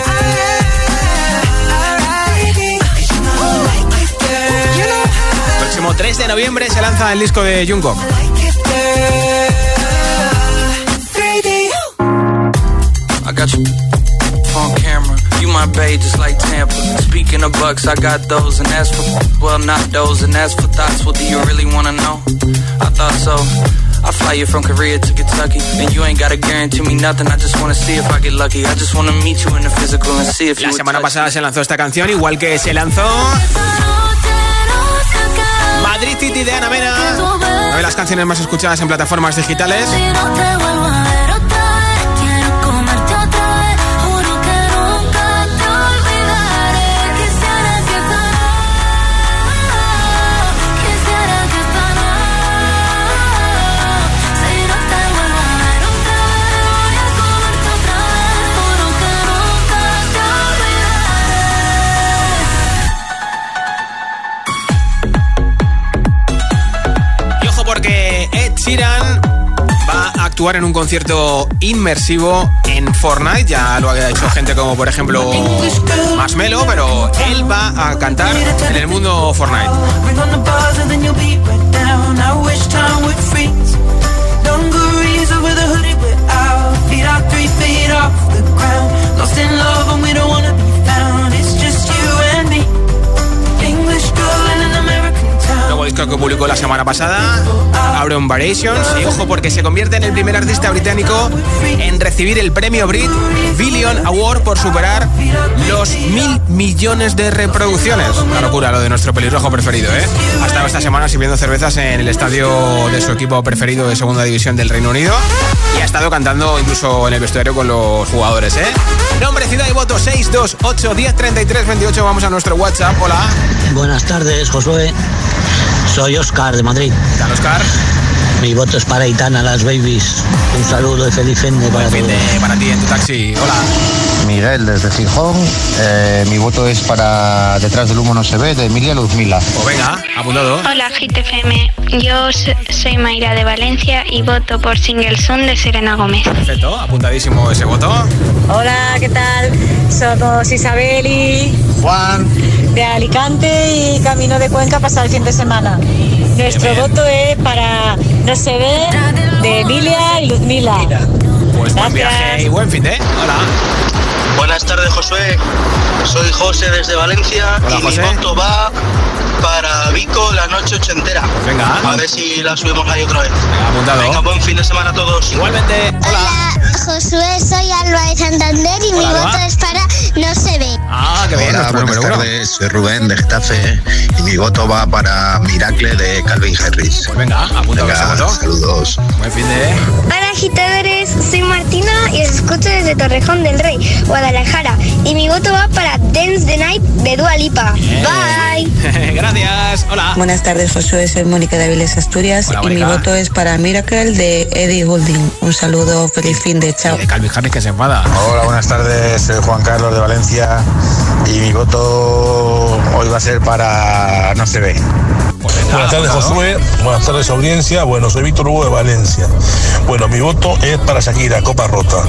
Próximo 5.88 6.04
3 6.04 6.18
de 6.18 6.28
noviembre 6.28 6.70
se 6.70 6.82
lanza 6.82 7.14
el 7.14 7.20
disco 7.20 7.42
de 7.44 7.66
Jungkook. 7.66 7.98
You 15.40 15.50
my 15.50 15.68
babe, 15.68 16.02
just 16.02 16.18
like 16.18 16.38
Tampa. 16.40 16.74
Speaking 17.04 17.44
of 17.44 17.52
bucks, 17.54 17.88
I 17.88 17.94
got 17.96 18.28
those, 18.28 18.60
and 18.60 18.68
that's 18.68 18.90
for 18.90 19.06
well, 19.40 19.60
not 19.60 19.80
those, 19.92 20.24
and 20.24 20.34
that's 20.34 20.56
for 20.56 20.68
thoughts. 20.68 21.06
What 21.06 21.16
do 21.16 21.24
you 21.24 21.40
really 21.44 21.66
wanna 21.66 21.92
know? 21.92 22.20
I 22.82 22.90
thought 22.90 23.14
so. 23.14 23.36
I 24.04 24.12
fly 24.12 24.34
you 24.34 24.48
from 24.48 24.64
Korea 24.64 24.98
to 24.98 25.14
Kentucky, 25.14 25.60
and 25.80 25.94
you 25.94 26.04
ain't 26.04 26.20
gotta 26.20 26.38
guarantee 26.38 26.82
me 26.82 26.96
nothing. 26.96 27.28
I 27.28 27.38
just 27.38 27.62
wanna 27.62 27.76
see 27.76 27.94
if 27.94 28.12
I 28.12 28.20
get 28.20 28.34
lucky. 28.34 28.66
I 28.66 28.74
just 28.74 28.96
wanna 28.96 29.14
meet 29.24 29.46
you 29.46 29.56
in 29.56 29.64
the 29.64 29.70
physical 29.70 30.12
and 30.18 30.28
see 30.28 30.50
if 30.50 30.60
you 30.60 30.68
La 30.68 30.74
semana 30.74 31.00
pasada 31.02 31.30
se 31.30 31.40
lanzó 31.40 31.62
esta 31.62 31.78
canción, 31.78 32.10
igual 32.10 32.40
que 32.40 32.58
se 32.58 32.74
lanzó 32.74 33.08
Madrid 35.98 36.16
City 36.20 36.44
de 36.44 36.52
Ana. 36.52 36.70
Una 36.70 37.76
de 37.76 37.82
las 37.82 37.96
canciones 37.96 38.24
más 38.24 38.40
escuchadas 38.40 38.80
en 38.82 38.88
plataformas 38.88 39.36
digitales. 39.36 39.90
Actuar 70.38 70.56
en 70.56 70.66
un 70.66 70.72
concierto 70.72 71.50
inmersivo 71.62 72.48
en 72.66 72.94
Fortnite. 72.94 73.46
Ya 73.46 73.80
lo 73.80 73.90
ha 73.90 74.10
hecho 74.12 74.30
gente 74.30 74.54
como 74.54 74.76
por 74.76 74.88
ejemplo 74.88 75.32
Marshmello, 76.16 76.64
pero 76.68 77.12
él 77.26 77.50
va 77.50 77.90
a 77.90 77.98
cantar 77.98 78.36
en 78.70 78.76
el 78.76 78.86
mundo 78.86 79.34
Fortnite. 79.34 79.72
Disco 95.98 96.12
que 96.12 96.18
publicó 96.20 96.46
la 96.46 96.56
semana 96.56 96.86
pasada, 96.86 97.44
Auron 97.98 98.28
Variations. 98.28 98.88
Y 99.02 99.06
ojo 99.06 99.28
porque 99.28 99.50
se 99.50 99.64
convierte 99.64 99.98
en 99.98 100.04
el 100.04 100.12
primer 100.12 100.36
artista 100.36 100.70
británico 100.70 101.32
en 101.64 102.00
recibir 102.00 102.38
el 102.38 102.52
premio 102.52 102.86
Brit 102.88 103.10
Billion 103.58 104.06
Award 104.06 104.44
por 104.44 104.60
superar 104.60 105.08
los 105.68 105.90
mil 105.90 106.40
millones 106.50 107.16
de 107.16 107.32
reproducciones. 107.32 108.16
Una 108.18 108.42
locura 108.42 108.72
lo 108.72 108.80
de 108.80 108.90
nuestro 108.90 109.12
pelirrojo 109.12 109.50
preferido, 109.50 109.92
¿eh? 109.92 110.06
Ha 110.44 110.46
estado 110.46 110.68
esta 110.68 110.82
semana 110.82 111.10
sirviendo 111.10 111.36
cervezas 111.36 111.76
en 111.78 112.00
el 112.00 112.08
estadio 112.08 112.90
de 112.92 113.02
su 113.02 113.12
equipo 113.12 113.42
preferido 113.42 113.88
de 113.88 113.96
segunda 113.96 114.24
división 114.24 114.56
del 114.56 114.70
Reino 114.70 114.92
Unido 114.92 115.16
y 115.78 115.82
ha 115.82 115.86
estado 115.86 116.12
cantando 116.12 116.60
incluso 116.60 117.08
en 117.08 117.16
el 117.16 117.20
vestuario 117.20 117.56
con 117.56 117.68
los 117.68 118.08
jugadores, 118.10 118.56
¿eh? 118.58 118.68
Nombre, 119.20 119.48
ciudad 119.48 119.68
y 119.68 119.74
voto 119.74 119.98
628 119.98 120.94
10 120.94 121.16
33 121.16 121.68
28. 121.68 122.04
Vamos 122.04 122.24
a 122.24 122.30
nuestro 122.30 122.56
WhatsApp. 122.56 122.96
Hola. 123.02 123.20
Buenas 123.74 124.06
tardes, 124.06 124.50
Josué. 124.52 124.94
Soy 125.94 126.16
Oscar 126.18 126.56
de 126.56 126.64
Madrid. 126.64 126.92
¿Qué 127.14 127.18
tal, 127.20 127.32
Oscar? 127.32 127.62
Mi 128.42 128.54
voto 128.54 128.78
es 128.78 128.86
para 128.86 129.08
Itana, 129.08 129.42
las 129.42 129.64
babies. 129.64 130.24
Un 130.56 130.64
saludo 130.64 131.08
y 131.08 131.12
feliz 131.12 131.40
fin 131.40 131.60
de 131.60 131.70
para 131.70 131.90
Fin 131.90 132.06
todos. 132.06 132.34
de 132.34 132.40
para 132.40 132.56
ti 132.56 132.70
en 132.70 132.80
tu 132.80 132.86
taxi. 132.86 133.34
Hola. 133.36 133.54
Miguel 134.28 134.66
desde 134.66 134.92
Gijón. 134.92 135.36
Eh, 135.80 136.26
mi 136.30 136.38
voto 136.38 136.68
es 136.68 136.82
para 136.82 137.58
Detrás 137.60 137.90
del 137.90 137.98
humo 137.98 138.14
no 138.14 138.24
se 138.24 138.38
ve 138.38 138.54
de 138.54 138.66
Emilia 138.66 138.94
Luzmila. 138.94 139.40
Pues 139.40 139.66
venga, 139.78 139.98
apuntado. 140.18 140.58
Hola 140.70 140.90
GTFM, 140.90 141.72
yo 142.04 142.30
soy 142.70 142.98
Mayra 142.98 143.34
de 143.34 143.44
Valencia 143.44 144.04
y 144.10 144.22
voto 144.22 144.60
por 144.60 144.78
Single 144.78 145.18
Son 145.18 145.42
de 145.48 145.58
Serena 145.58 145.96
Gómez. 145.96 146.24
Perfecto, 146.28 146.80
apuntadísimo 146.80 147.50
ese 147.50 147.66
voto. 147.66 147.90
Hola, 148.50 148.98
¿qué 149.00 149.10
tal? 149.10 149.52
Somos 149.90 150.52
Isabel 150.52 151.06
y 151.08 151.56
Juan 151.82 152.28
de 152.78 152.84
Alicante 152.84 153.76
y 153.76 154.00
camino 154.02 154.38
de 154.38 154.52
Cuenca 154.52 154.80
pasar 154.80 155.06
el 155.08 155.12
fin 155.12 155.24
de 155.24 155.34
semana. 155.34 155.80
Nuestro 156.38 156.76
voto 156.76 157.04
es 157.08 157.36
para 157.38 157.96
No 158.24 158.36
se 158.36 158.56
ve 158.56 158.88
de 159.42 159.62
Emilia 159.62 160.22
y 160.22 160.28
Luzmila. 160.28 160.78
Pues 161.58 161.74
buen 161.74 161.92
viaje 161.92 162.44
y 162.44 162.50
buen 162.50 162.70
fin 162.70 162.84
de. 162.84 162.92
Hola. 162.92 163.34
Buenas 164.38 164.64
tardes, 164.64 164.94
Josué. 164.94 165.40
Soy 166.06 166.32
José 166.32 166.70
desde 166.70 166.96
Valencia 166.96 167.60
Hola, 167.66 167.80
y 167.80 167.82
José. 167.82 168.04
mi 168.04 168.14
voto 168.14 168.36
va 168.36 168.72
para 169.42 169.90
Vico 169.90 170.32
la 170.34 170.46
noche 170.46 170.76
ochentera. 170.76 171.24
Venga. 171.48 171.80
A 171.84 171.96
ver 171.96 172.08
si 172.08 172.44
la 172.44 172.56
subimos 172.56 172.88
ahí 172.88 173.02
otra 173.02 173.22
vez. 173.22 173.32
apuntado. 173.72 174.02
Venga, 174.04 174.20
buen 174.20 174.40
fin 174.40 174.56
de 174.56 174.64
semana 174.64 174.92
a 174.92 174.94
todos. 174.94 175.32
Igualmente. 175.32 175.98
Hola, 176.08 176.57
Josué, 176.88 177.38
soy 177.40 177.70
Alba 177.70 178.02
de 178.10 178.16
Santander 178.16 178.82
y 178.82 178.94
mi 178.94 179.00
Hola, 179.04 179.26
voto 179.26 179.38
es 179.46 179.58
para 179.58 179.82
No 180.16 180.34
se 180.34 180.58
ve. 180.58 180.78
Ah, 180.90 181.26
qué 181.30 181.36
bien. 181.36 181.50
Hola, 181.50 181.72
buenas 181.72 181.74
número 181.74 182.02
uno. 182.02 182.10
tardes. 182.18 182.50
Soy 182.50 182.70
Rubén 182.70 183.10
de 183.10 183.18
Getafe 183.18 183.82
y 184.18 184.22
mi 184.22 184.38
voto 184.38 184.66
va 184.70 184.88
para 184.88 185.38
Miracle 185.40 185.94
de 185.98 186.24
Calvin 186.24 186.56
Harris. 186.56 187.04
Pues 187.08 187.18
venga, 187.18 187.44
apuntado 187.44 187.92
ese 187.92 188.06
voto. 188.06 188.30
Saludos. 188.30 189.00
Buen 189.18 189.32
fin 189.34 189.46
de. 189.50 189.76
Hola, 190.06 190.30
agitadores, 190.32 191.10
soy 191.30 191.42
Martina 191.42 191.92
y 192.14 192.24
os 192.24 192.30
escucho 192.32 192.70
desde 192.70 192.96
Torrejón 192.96 193.44
del 193.44 193.60
Rey, 193.60 193.78
Guadalajara. 194.06 194.78
Y 195.04 195.14
mi 195.14 195.28
voto 195.28 195.52
va 195.52 195.68
para 195.68 195.98
Dance 195.98 196.46
the 196.46 196.58
Night 196.58 196.82
de 196.82 197.18
Dua 197.18 197.36
Lipa. 197.36 197.74
Bye. 197.74 199.14
Gracias. 199.14 199.86
Hola. 199.92 200.14
Buenas 200.16 200.42
tardes, 200.42 200.72
Josué. 200.72 201.08
Soy 201.10 201.26
Mónica 201.26 201.58
de 201.58 201.66
Aviles 201.66 201.98
Asturias 201.98 202.48
Hola, 202.48 202.62
y 202.64 202.76
mi 202.76 202.84
voto 202.84 203.14
es 203.14 203.30
para 203.30 203.58
Miracle 203.58 204.12
de 204.14 204.48
Eddie 204.54 204.86
Goulding. 204.86 205.32
Un 205.42 205.54
saludo, 205.54 206.08
feliz 206.08 206.40
fin 206.40 206.60
de 206.62 206.74
chao. 206.78 206.98
De 206.98 207.08
Calvin 207.08 207.32
Harris 207.34 207.52
que 207.52 207.62
se 207.62 207.70
enfada. 207.70 208.04
Hola, 208.30 208.44
buenas 208.44 208.68
tardes. 208.68 209.22
Soy 209.22 209.42
Juan 209.44 209.62
Carlos 209.64 209.94
de 209.94 210.00
Valencia 210.00 210.60
y 211.26 211.40
mi 211.40 211.52
voto 211.52 212.80
hoy 212.96 213.08
va 213.10 213.18
a 213.18 213.20
ser 213.20 213.42
para 213.42 214.34
No 214.36 214.46
se 214.46 214.60
ve. 214.60 214.76
Buenas 215.72 215.92
tardes, 215.92 216.10
Josué. 216.12 216.58
Buenas 216.84 217.06
tardes, 217.06 217.30
audiencia. 217.30 217.84
Bueno, 217.84 218.10
soy 218.10 218.24
Víctor 218.24 218.48
Hugo 218.48 218.64
de 218.64 218.70
Valencia. 218.70 219.28
Bueno, 219.86 220.08
mi 220.08 220.20
voto 220.20 220.58
es 220.62 220.78
para 220.80 221.00
Shakira, 221.00 221.42
Copa 221.42 221.68
Rota. 221.68 222.04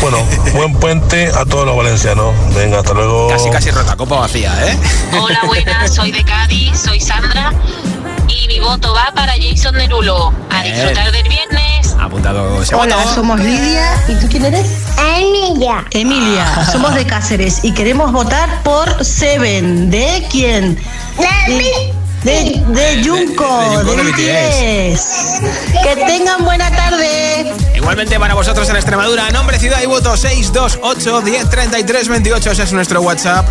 Bueno, 0.00 0.18
buen 0.54 0.74
puente 0.74 1.28
a 1.28 1.44
todos 1.44 1.66
los 1.66 1.76
valencianos. 1.76 2.34
Venga, 2.54 2.78
hasta 2.78 2.92
luego. 2.92 3.28
Casi, 3.28 3.50
casi 3.50 3.70
rota, 3.70 3.96
copa 3.96 4.16
vacía, 4.16 4.52
¿eh? 4.66 4.78
Hola, 5.20 5.40
buenas, 5.46 5.94
soy 5.94 6.12
de 6.12 6.24
Cádiz, 6.24 6.78
soy 6.78 7.00
Sandra 7.00 7.52
y 8.28 8.46
mi 8.48 8.60
voto 8.60 8.92
va 8.94 9.12
para 9.14 9.32
Jason 9.40 9.74
Derulo. 9.74 10.32
A 10.50 10.62
Bien. 10.62 10.74
disfrutar 10.74 11.12
del 11.12 11.28
viernes. 11.28 11.94
Apuntado 12.00 12.62
ese 12.62 12.74
Hola, 12.74 12.96
voto. 12.96 13.14
somos 13.14 13.40
Lidia. 13.40 14.02
¿Y 14.08 14.14
tú 14.16 14.28
quién 14.30 14.44
eres? 14.44 14.66
Emilia. 15.16 15.84
Emilia. 15.90 16.64
Somos 16.70 16.94
de 16.94 17.04
Cáceres 17.06 17.60
y 17.64 17.72
queremos 17.72 18.12
votar 18.12 18.62
por 18.62 19.04
Seven. 19.04 19.90
¿De 19.90 20.26
quién? 20.30 20.78
De, 22.24 22.62
de 22.68 23.04
Junko, 23.04 23.84
de 23.84 23.96
de 23.96 24.02
BTS. 24.02 24.98
BTS. 24.98 25.82
Que 25.84 25.96
tengan 26.04 26.44
buena 26.44 26.70
tarde. 26.70 27.52
Igualmente 27.76 28.18
para 28.18 28.34
vosotros 28.34 28.68
en 28.68 28.76
Extremadura, 28.76 29.30
nombre, 29.30 29.58
ciudad 29.58 29.80
y 29.82 29.86
voto 29.86 30.16
628 30.16 31.20
10 31.22 31.50
33 31.50 32.08
28. 32.08 32.50
Ese 32.50 32.62
es 32.64 32.72
nuestro 32.72 33.02
WhatsApp. 33.02 33.46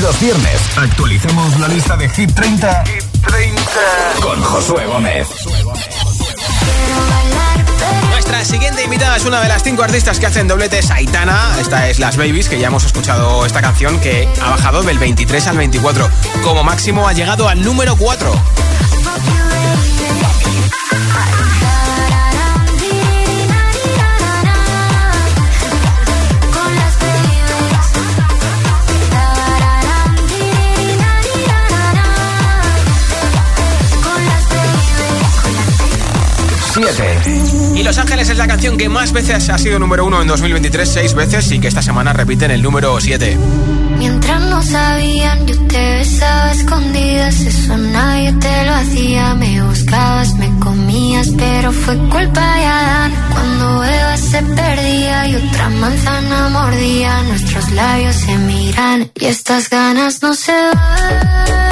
Los 0.00 0.18
viernes 0.20 0.58
actualizamos 0.78 1.60
la 1.60 1.68
lista 1.68 1.98
de 1.98 2.08
Hit 2.08 2.32
30, 2.32 2.84
con 4.22 4.42
Josué 4.42 4.86
Gómez. 4.86 5.28
Nuestra 8.10 8.42
siguiente 8.42 8.84
invitada 8.84 9.16
es 9.16 9.26
una 9.26 9.42
de 9.42 9.48
las 9.48 9.62
cinco 9.62 9.82
artistas 9.82 10.18
que 10.18 10.24
hacen 10.24 10.48
dobletes 10.48 10.90
Aitana. 10.90 11.56
Esta 11.60 11.90
es 11.90 11.98
Las 11.98 12.16
Babies, 12.16 12.48
que 12.48 12.58
ya 12.58 12.68
hemos 12.68 12.84
escuchado 12.84 13.44
esta 13.44 13.60
canción 13.60 14.00
que 14.00 14.26
ha 14.40 14.48
bajado 14.48 14.82
del 14.82 14.98
23 14.98 15.46
al 15.48 15.58
24. 15.58 16.08
Como 16.42 16.64
máximo 16.64 17.06
ha 17.06 17.12
llegado 17.12 17.46
al 17.48 17.62
número 17.62 17.94
4. 17.96 18.32
Y 37.74 37.82
Los 37.82 37.98
Ángeles 37.98 38.28
es 38.28 38.36
la 38.36 38.46
canción 38.46 38.76
que 38.76 38.88
más 38.88 39.12
veces 39.12 39.48
ha 39.48 39.58
sido 39.58 39.78
número 39.78 40.04
uno 40.04 40.20
en 40.20 40.28
2023, 40.28 40.88
seis 40.88 41.14
veces, 41.14 41.50
y 41.52 41.60
que 41.60 41.68
esta 41.68 41.82
semana 41.82 42.12
repite 42.12 42.44
en 42.44 42.50
el 42.50 42.62
número 42.62 43.00
7. 43.00 43.36
Mientras 43.98 44.40
no 44.42 44.62
sabían, 44.62 45.46
yo 45.46 45.56
te 45.68 45.96
besaba 45.98 46.52
escondidas, 46.52 47.40
eso 47.40 47.76
nadie 47.76 48.32
te 48.32 48.66
lo 48.66 48.74
hacía. 48.74 49.34
Me 49.34 49.62
buscabas, 49.62 50.34
me 50.34 50.58
comías, 50.58 51.28
pero 51.36 51.72
fue 51.72 51.96
culpa 52.08 52.56
de 52.56 52.64
Adán. 52.64 53.12
Cuando 53.32 53.84
Eva 53.84 54.16
se 54.16 54.42
perdía 54.42 55.28
y 55.28 55.36
otra 55.36 55.68
manzana 55.68 56.48
mordía, 56.48 57.22
nuestros 57.22 57.70
labios 57.72 58.16
se 58.16 58.36
miran 58.38 59.10
y 59.14 59.26
estas 59.26 59.70
ganas 59.70 60.20
no 60.22 60.34
se 60.34 60.52
van. 60.52 61.71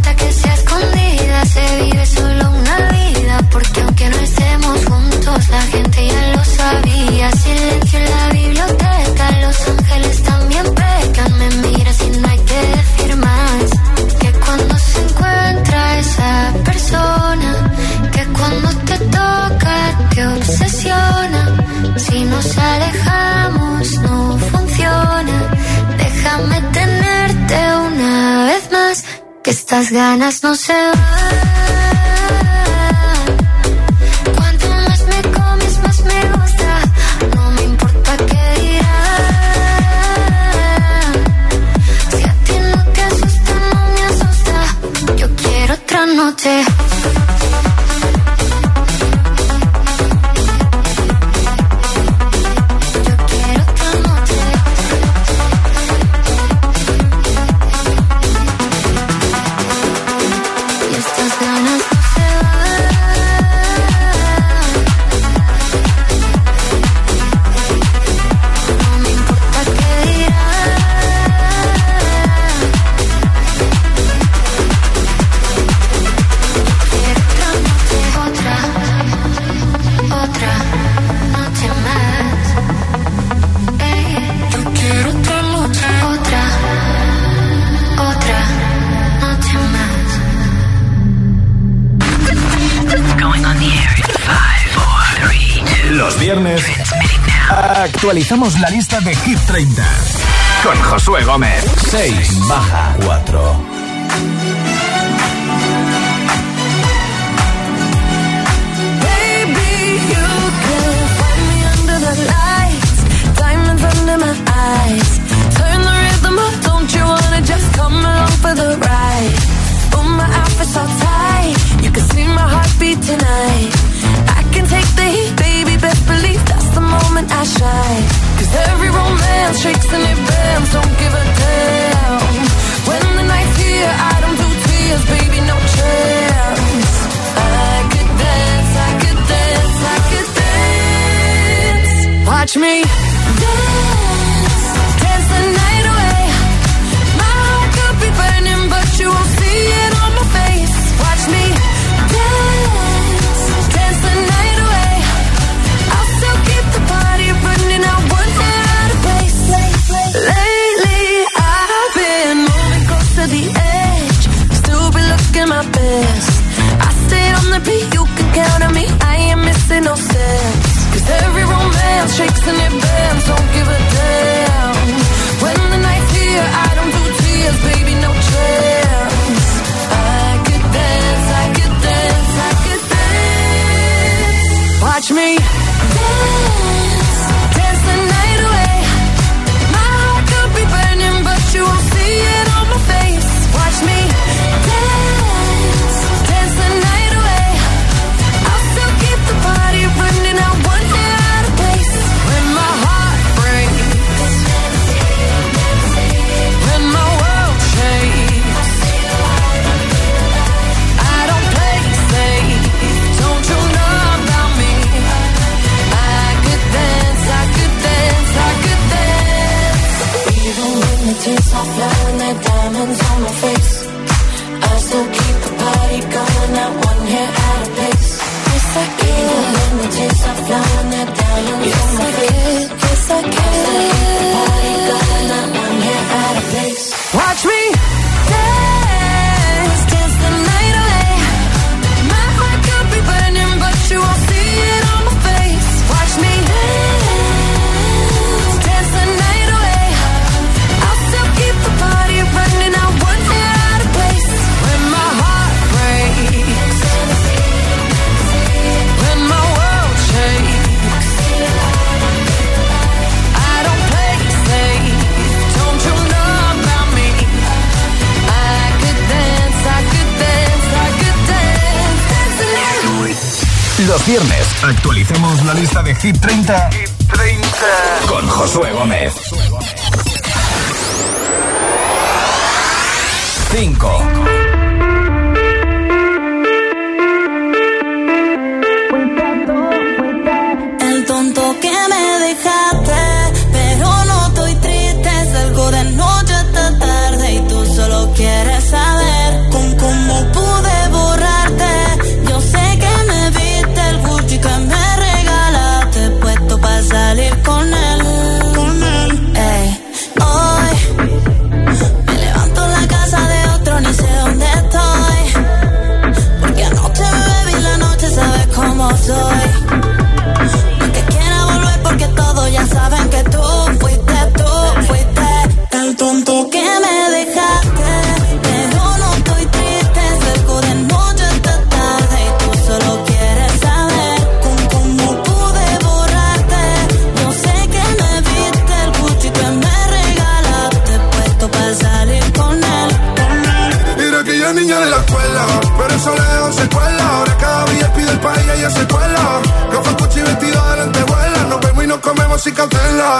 estas 29.81 29.91
ganas 29.91 30.43
no 30.43 30.53
se 30.53 30.73
van. 30.73 31.50
Actualizamos 98.11 98.59
la 98.59 98.69
lista 98.69 98.99
de 98.99 99.15
Hit 99.15 99.39
30 99.47 99.81
con 100.65 100.75
Josué 100.81 101.23
Gómez. 101.23 101.63
6 101.89 102.45
baja 102.45 102.93
4. 103.05 103.50
touch 142.51 142.57
me 142.61 142.80
la 275.53 275.59
lista 275.59 275.83
de 275.83 275.93
Hit 275.95 276.17
30, 276.21 276.69
Hit 276.71 276.89
30. 277.13 277.47
con 278.07 278.27
Josué 278.27 278.71
Gómez. 278.71 279.13
5. 283.51 284.40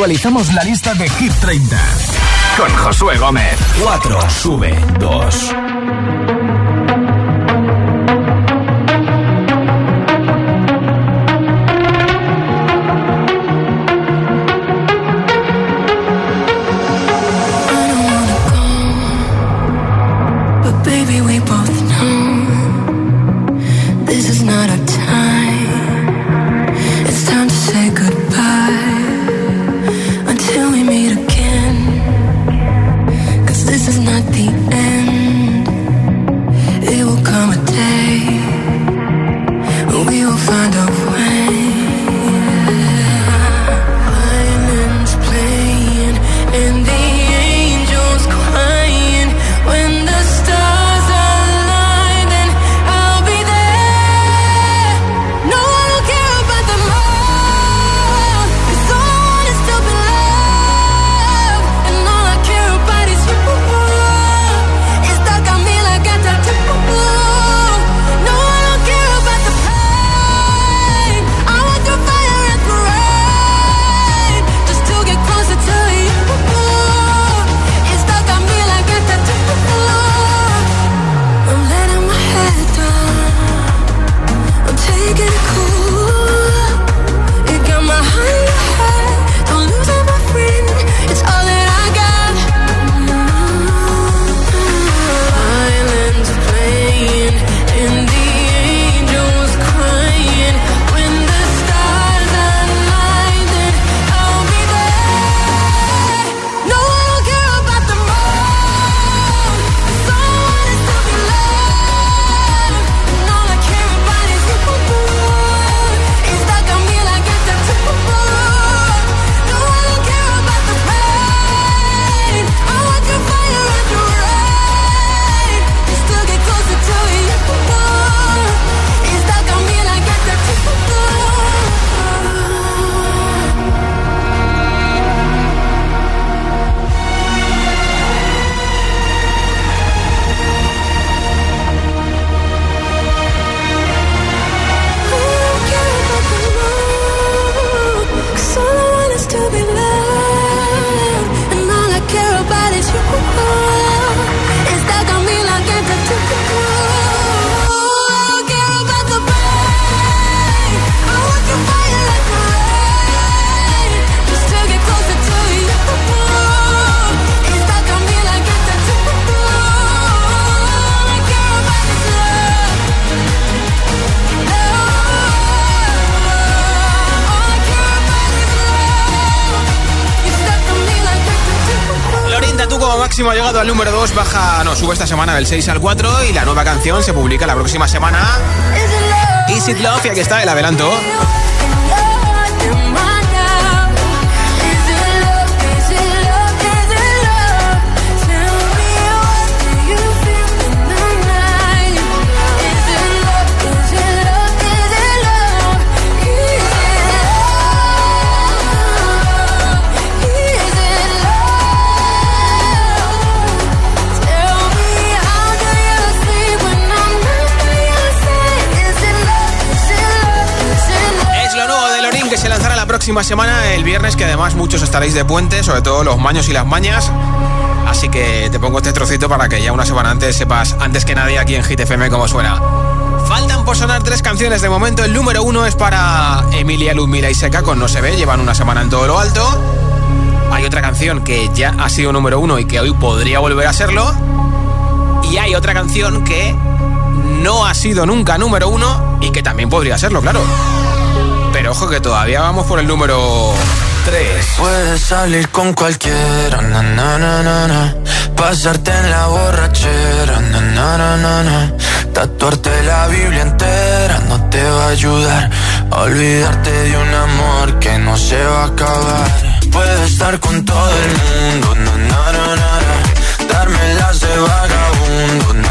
Actualizamos 0.00 0.50
la 0.54 0.64
lista 0.64 0.94
de 0.94 1.06
Hit 1.10 1.30
30 1.42 1.76
con 2.56 2.74
Josué 2.74 3.18
Gómez. 3.18 3.54
4 3.82 4.30
sube 4.30 4.74
2. 4.98 5.54
Sube 184.80 184.94
esta 184.94 185.06
semana 185.06 185.34
del 185.34 185.46
6 185.46 185.68
al 185.68 185.78
4 185.78 186.24
y 186.24 186.32
la 186.32 186.46
nueva 186.46 186.64
canción 186.64 187.02
se 187.02 187.12
publica 187.12 187.46
la 187.46 187.54
próxima 187.54 187.86
semana. 187.86 188.26
Is 189.48 189.68
It 189.68 189.78
Love 189.78 190.06
y 190.06 190.08
aquí 190.08 190.20
está 190.20 190.42
el 190.42 190.48
adelanto. 190.48 190.90
Próxima 223.12 223.24
semana, 223.24 223.74
el 223.74 223.82
viernes, 223.82 224.14
que 224.14 224.24
además 224.24 224.54
muchos 224.54 224.82
estaréis 224.82 225.14
de 225.14 225.24
puente, 225.24 225.64
sobre 225.64 225.82
todo 225.82 226.04
los 226.04 226.18
maños 226.18 226.48
y 226.48 226.52
las 226.52 226.64
mañas. 226.64 227.10
Así 227.84 228.08
que 228.08 228.48
te 228.52 228.60
pongo 228.60 228.78
este 228.78 228.92
trocito 228.92 229.28
para 229.28 229.48
que 229.48 229.60
ya 229.60 229.72
una 229.72 229.84
semana 229.84 230.12
antes 230.12 230.36
sepas, 230.36 230.76
antes 230.78 231.04
que 231.04 231.16
nadie 231.16 231.36
aquí 231.40 231.56
en 231.56 231.64
Hit 231.64 231.80
FM, 231.80 232.08
cómo 232.08 232.28
suena. 232.28 232.62
Faltan 233.26 233.64
por 233.64 233.76
sonar 233.76 234.04
tres 234.04 234.22
canciones 234.22 234.62
de 234.62 234.68
momento. 234.68 235.02
El 235.02 235.12
número 235.12 235.42
uno 235.42 235.66
es 235.66 235.74
para 235.74 236.44
Emilia, 236.52 236.94
Ludmila 236.94 237.28
y 237.28 237.34
Seca 237.34 237.64
con 237.64 237.80
No 237.80 237.88
se 237.88 238.00
ve. 238.00 238.16
Llevan 238.16 238.38
una 238.38 238.54
semana 238.54 238.80
en 238.80 238.90
todo 238.90 239.08
lo 239.08 239.18
alto. 239.18 239.44
Hay 240.52 240.64
otra 240.64 240.80
canción 240.80 241.24
que 241.24 241.50
ya 241.52 241.74
ha 241.80 241.88
sido 241.88 242.12
número 242.12 242.38
uno 242.38 242.60
y 242.60 242.66
que 242.66 242.78
hoy 242.78 242.92
podría 242.92 243.40
volver 243.40 243.66
a 243.66 243.72
serlo. 243.72 244.14
Y 245.32 245.38
hay 245.38 245.56
otra 245.56 245.74
canción 245.74 246.22
que 246.22 246.54
no 247.42 247.66
ha 247.66 247.74
sido 247.74 248.06
nunca 248.06 248.38
número 248.38 248.68
uno 248.68 249.18
y 249.20 249.30
que 249.30 249.42
también 249.42 249.68
podría 249.68 249.98
serlo, 249.98 250.20
claro. 250.20 250.42
Ojo 251.70 251.88
que 251.88 252.00
todavía 252.00 252.40
vamos 252.40 252.66
por 252.66 252.80
el 252.80 252.86
número 252.86 253.54
3. 254.04 254.46
Puedes 254.58 255.00
salir 255.02 255.48
con 255.50 255.72
cualquiera, 255.72 256.60
na, 256.62 256.82
na, 256.82 257.18
na, 257.18 257.94
pasarte 258.36 258.90
en 258.90 259.10
la 259.10 259.26
borrachera, 259.26 260.40
na, 260.40 261.72
tatuarte 262.12 262.82
la 262.82 263.06
Biblia 263.06 263.42
entera 263.42 264.18
no 264.28 264.50
te 264.50 264.62
va 264.62 264.86
a 264.86 264.88
ayudar 264.88 265.50
olvidarte 265.92 266.70
de 266.70 266.96
un 266.96 267.14
amor 267.14 267.78
que 267.78 267.98
no 267.98 268.16
se 268.16 268.42
va 268.42 268.64
a 268.64 268.66
acabar. 268.66 269.30
Puedes 269.70 270.10
estar 270.12 270.38
con 270.40 270.64
todo 270.64 270.90
el 270.90 271.12
mundo, 271.22 271.76
darme 273.48 273.94
las 273.94 274.20
de 274.20 274.36
vagabundo, 274.38 275.70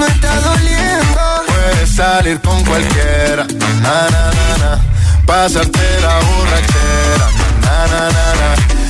cuando 0.00 0.06
está 0.06 0.40
doliendo. 0.40 1.20
Puedes 1.46 1.90
salir 1.90 2.40
con 2.40 2.64
cualquiera, 2.64 3.46
na, 3.82 4.08
na, 4.10 4.30
na, 4.32 4.56
na. 4.58 4.80
pasarte 5.26 6.00
la 6.00 6.18
borrachera, 6.20 7.26
na, 7.60 7.86
na, 7.86 8.10
na, 8.10 8.34
na. 8.40 8.89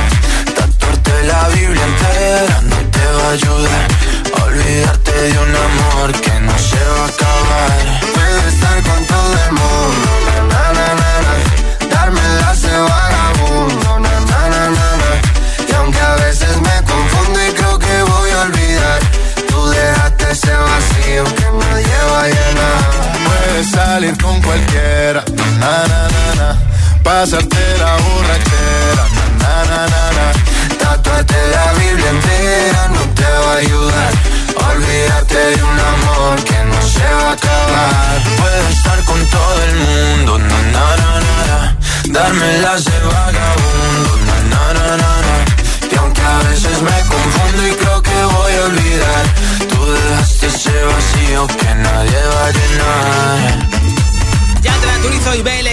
La 1.23 1.47
Biblia 1.49 1.83
entera 1.83 2.61
no 2.61 2.75
te 2.89 3.05
va 3.17 3.27
a 3.27 3.31
ayudar. 3.31 3.87
Olvidarte 4.43 5.11
de 5.11 5.39
un 5.39 5.55
amor 5.55 6.11
que 6.19 6.39
no 6.39 6.57
se 6.57 6.83
va 6.95 7.03
a 7.03 7.07
acabar. 7.07 7.71
Puedes 8.13 8.53
estar 8.53 8.81
con 8.81 9.05
todo 9.05 9.33
el 9.45 9.51
mundo, 9.51 10.09
na, 10.49 10.63
na, 10.77 10.87
na, 10.99 11.89
darme 11.95 12.21
las 12.39 12.61
de 12.63 12.75
vagabundo, 12.75 14.01
y 15.69 15.73
aunque 15.73 15.99
a 15.99 16.15
veces 16.15 16.57
me 16.57 16.83
confundo 16.91 17.39
y 17.47 17.51
creo 17.53 17.77
que 17.77 18.03
voy 18.03 18.31
a 18.31 18.41
olvidar, 18.41 18.99
tú 19.47 19.69
dejaste 19.69 20.31
ese 20.31 20.53
vacío 20.53 21.23
que 21.35 21.45
nadie 21.61 21.97
va 22.11 22.21
a. 22.21 22.29
Puedes 23.27 23.69
salir 23.69 24.17
con 24.21 24.41
cualquiera, 24.41 25.23
na, 25.59 25.87
na, 25.87 26.07
na, 26.35 26.57
pasarte 27.03 27.77
la 27.77 27.93
borrachera, 27.97 29.05
na. 29.39 29.61
Tatuarte 31.11 31.35
la 31.51 31.73
Biblia 31.73 32.09
entera 32.09 32.87
no 32.87 33.01
te 33.13 33.23
va 33.23 33.53
a 33.53 33.57
ayudar. 33.57 34.11
Olvídate 34.71 35.35
de 35.35 35.63
un 35.63 35.79
amor 35.79 36.43
que 36.43 36.63
no 36.63 36.81
se 36.81 37.03
va 37.03 37.29
a 37.29 37.33
acabar. 37.33 38.21
Puedes 38.39 38.77
estar 38.77 39.03
con 39.03 39.19
todo 39.25 39.63
el 39.63 39.75
mundo, 39.75 40.39
na, 40.39 40.61
na, 40.75 40.95
na, 41.01 41.11
na, 41.25 41.35
na. 41.49 41.77
darme 42.07 42.57
las 42.59 42.85
de 42.85 42.99
vagabundo, 42.99 44.11
na, 44.27 44.37
na, 44.51 44.73
na, 44.73 44.97
na, 45.03 45.11
na. 45.27 45.35
y 45.91 45.95
aunque 45.97 46.21
a 46.21 46.39
veces 46.49 46.81
me 46.81 46.97
confundo 47.13 47.67
y 47.67 47.71
creo 47.71 48.01
que 48.01 48.23
voy 48.35 48.53
a 48.53 48.63
olvidar, 48.65 49.25
tú 49.69 49.91
dejaste 49.91 50.47
ese 50.47 50.83
vacío 50.83 51.47
que 51.47 51.75
nadie 51.75 52.21
va 52.35 52.45
a 52.45 52.51
llenar. 52.51 52.80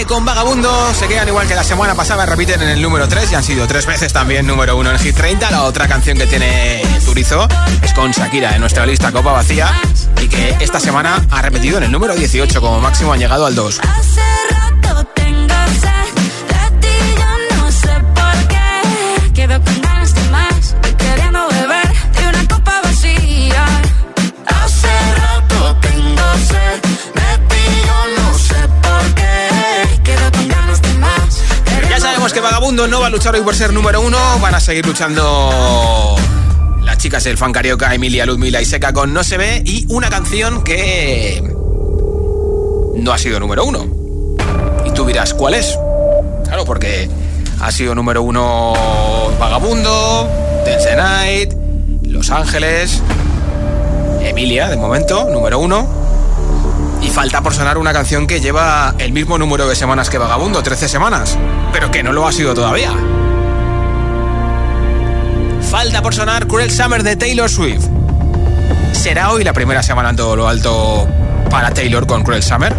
Con 0.09 0.25
Vagabundo 0.25 0.91
se 0.95 1.07
quedan 1.07 1.27
igual 1.27 1.47
que 1.47 1.53
la 1.53 1.63
semana 1.63 1.93
pasada, 1.93 2.25
repiten 2.25 2.59
en 2.63 2.69
el 2.69 2.81
número 2.81 3.07
3 3.07 3.31
y 3.31 3.35
han 3.35 3.43
sido 3.43 3.67
tres 3.67 3.85
veces 3.85 4.11
también 4.11 4.47
número 4.47 4.75
1 4.75 4.91
en 4.91 4.97
Hit 4.97 5.15
30. 5.15 5.51
La 5.51 5.63
otra 5.63 5.87
canción 5.87 6.17
que 6.17 6.25
tiene 6.25 6.81
Turizo 7.05 7.47
es 7.83 7.93
con 7.93 8.09
Shakira 8.11 8.55
en 8.55 8.61
nuestra 8.61 8.87
lista 8.87 9.11
Copa 9.11 9.31
Vacía 9.31 9.71
y 10.19 10.27
que 10.27 10.57
esta 10.61 10.79
semana 10.79 11.23
ha 11.29 11.41
repetido 11.43 11.77
en 11.77 11.83
el 11.83 11.91
número 11.91 12.15
18 12.15 12.59
como 12.59 12.79
máximo 12.79 13.13
han 13.13 13.19
llegado 13.19 13.45
al 13.45 13.53
2. 13.53 13.79
Hace 13.79 14.21
rato 14.49 15.05
tengo. 15.13 15.47
Quedo 19.35 19.63
con 19.63 19.88
Que 32.33 32.41
Vagabundo 32.41 32.87
no 32.87 32.99
va 32.99 33.07
a 33.07 33.09
luchar 33.09 33.33
hoy 33.33 33.41
por 33.41 33.55
ser 33.55 33.73
número 33.73 34.01
1, 34.01 34.17
van 34.39 34.53
a 34.53 34.59
seguir 34.59 34.85
luchando 34.85 36.15
las 36.83 36.97
chicas 36.99 37.23
del 37.23 37.37
fan 37.37 37.51
carioca 37.51 37.93
Emilia, 37.95 38.23
Ludmila 38.25 38.61
y 38.61 38.65
Seca 38.65 38.93
con 38.93 39.13
No 39.13 39.23
se 39.23 39.37
ve 39.37 39.63
y 39.65 39.87
una 39.89 40.11
canción 40.11 40.63
que 40.63 41.41
no 42.95 43.11
ha 43.11 43.17
sido 43.17 43.39
número 43.39 43.65
1. 43.65 43.87
Y 44.85 44.91
tú 44.91 45.05
dirás, 45.05 45.33
¿cuál 45.33 45.55
es? 45.55 45.75
Claro, 46.45 46.65
porque 46.65 47.09
ha 47.61 47.71
sido 47.71 47.95
número 47.95 48.21
1 48.21 48.73
Vagabundo, 49.39 50.29
Dance 50.65 50.95
Night, 50.95 51.53
Los 52.03 52.29
Ángeles, 52.29 53.01
Emilia, 54.21 54.69
de 54.69 54.77
momento, 54.77 55.27
número 55.31 55.57
1. 55.57 55.98
Falta 57.13 57.41
por 57.41 57.53
sonar 57.53 57.77
una 57.77 57.91
canción 57.91 58.27
que 58.27 58.39
lleva 58.39 58.93
el 58.97 59.11
mismo 59.11 59.37
número 59.37 59.67
de 59.67 59.75
semanas 59.75 60.09
que 60.09 60.17
Vagabundo, 60.17 60.61
13 60.63 60.87
semanas, 60.87 61.37
pero 61.73 61.91
que 61.91 62.03
no 62.03 62.13
lo 62.13 62.27
ha 62.27 62.31
sido 62.31 62.53
todavía. 62.53 62.91
Falta 65.69 66.01
por 66.01 66.15
sonar 66.15 66.47
Cruel 66.47 66.71
Summer 66.71 67.03
de 67.03 67.15
Taylor 67.15 67.49
Swift. 67.49 67.85
¿Será 68.93 69.31
hoy 69.31 69.43
la 69.43 69.53
primera 69.53 69.83
semana 69.83 70.11
en 70.11 70.15
todo 70.15 70.35
lo 70.35 70.47
alto 70.47 71.07
para 71.49 71.71
Taylor 71.73 72.05
con 72.07 72.23
Cruel 72.23 72.43
Summer? 72.43 72.75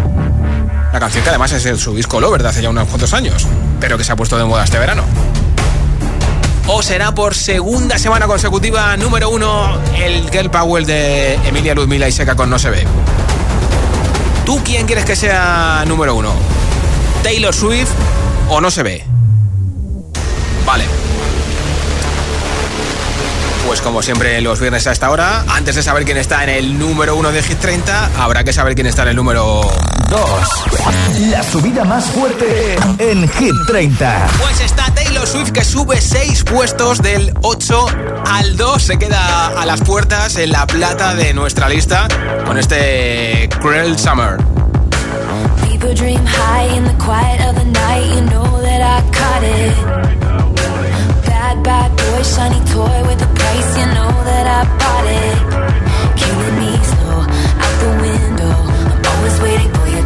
La 0.91 0.99
canción 0.99 1.23
que 1.23 1.29
además 1.29 1.51
es 1.51 1.79
su 1.79 1.95
disco 1.95 2.19
Lover 2.19 2.41
de 2.41 2.49
hace 2.49 2.61
ya 2.61 2.69
unos 2.69 2.87
cuantos 2.87 3.13
años, 3.13 3.47
pero 3.79 3.97
que 3.97 4.03
se 4.03 4.11
ha 4.11 4.15
puesto 4.15 4.37
de 4.37 4.45
moda 4.45 4.63
este 4.63 4.79
verano. 4.79 5.03
¿O 6.67 6.81
será 6.81 7.13
por 7.13 7.35
segunda 7.35 7.97
semana 7.97 8.27
consecutiva 8.27 8.95
número 8.97 9.29
uno 9.29 9.79
el 9.97 10.29
Girl 10.29 10.49
Power 10.49 10.85
de 10.85 11.35
Emilia 11.45 11.75
Ludmila 11.75 12.07
y 12.07 12.11
Seca 12.11 12.35
con 12.35 12.49
No 12.49 12.59
se 12.59 12.69
ve? 12.69 12.85
¿Tú 14.51 14.61
quién 14.65 14.85
quieres 14.85 15.05
que 15.05 15.15
sea 15.15 15.85
número 15.87 16.13
uno? 16.13 16.33
¿Taylor 17.23 17.55
Swift 17.55 17.87
o 18.49 18.59
no 18.59 18.69
se 18.69 18.83
ve? 18.83 19.01
Vale. 20.65 20.83
Pues 23.65 23.79
como 23.79 24.01
siempre 24.01 24.41
los 24.41 24.59
viernes 24.59 24.85
a 24.87 24.91
esta 24.91 25.09
hora, 25.09 25.45
antes 25.47 25.75
de 25.75 25.81
saber 25.81 26.03
quién 26.03 26.17
está 26.17 26.43
en 26.43 26.49
el 26.49 26.77
número 26.77 27.15
uno 27.15 27.31
de 27.31 27.41
Hit 27.41 27.59
30, 27.59 28.11
habrá 28.21 28.43
que 28.43 28.51
saber 28.51 28.75
quién 28.75 28.87
está 28.87 29.03
en 29.03 29.07
el 29.07 29.15
número 29.15 29.61
2. 30.11 30.19
La 31.29 31.41
subida 31.41 31.85
más 31.85 32.03
fuerte 32.07 32.75
en 32.97 33.29
Hit 33.29 33.53
30. 33.65 34.27
Pues 34.41 34.59
está 34.59 34.93
Taylor 34.93 35.25
Swift 35.25 35.51
que 35.51 35.63
sube 35.63 36.01
6 36.01 36.43
puestos 36.43 37.01
del 37.01 37.33
8 37.41 37.85
al 38.29 38.57
2. 38.57 38.81
Se 38.81 38.99
queda 38.99 39.47
a 39.47 39.65
las 39.65 39.79
puertas 39.79 40.35
en 40.35 40.51
la 40.51 40.67
plata 40.67 41.15
de 41.15 41.33
nuestra 41.33 41.69
lista 41.69 42.09
con 42.45 42.57
este 42.57 43.47
Cruel 43.61 43.97
Summer. 43.97 44.35
People 45.63 45.93
dream 45.95 46.25
high 46.25 46.75
in 46.75 46.83
the 46.83 46.97
quiet 47.01 47.39
of 47.47 47.55
the 47.55 47.71
night. 47.71 48.03
You 48.13 48.21
know 48.29 48.61
that 48.61 48.81
I 48.81 49.01
caught 49.15 49.43
it. 49.43 49.73
Bad, 51.25 51.63
bad 51.63 51.89
boy, 51.95 52.21
shiny 52.23 52.59
toy 52.65 53.07
with 53.07 53.21
a 53.23 53.33
price. 53.33 53.77
You 53.79 53.85
know 53.93 54.11
that 54.25 54.45
I 54.45 54.65
bought 54.77 55.07
it. 55.07 55.37
Killing 56.19 56.59
me 56.59 56.83
slow 56.83 57.21
out 57.63 57.75
the 57.79 57.91
window. 58.01 58.55
I'm 58.91 59.05
always 59.05 59.39
waiting 59.39 59.80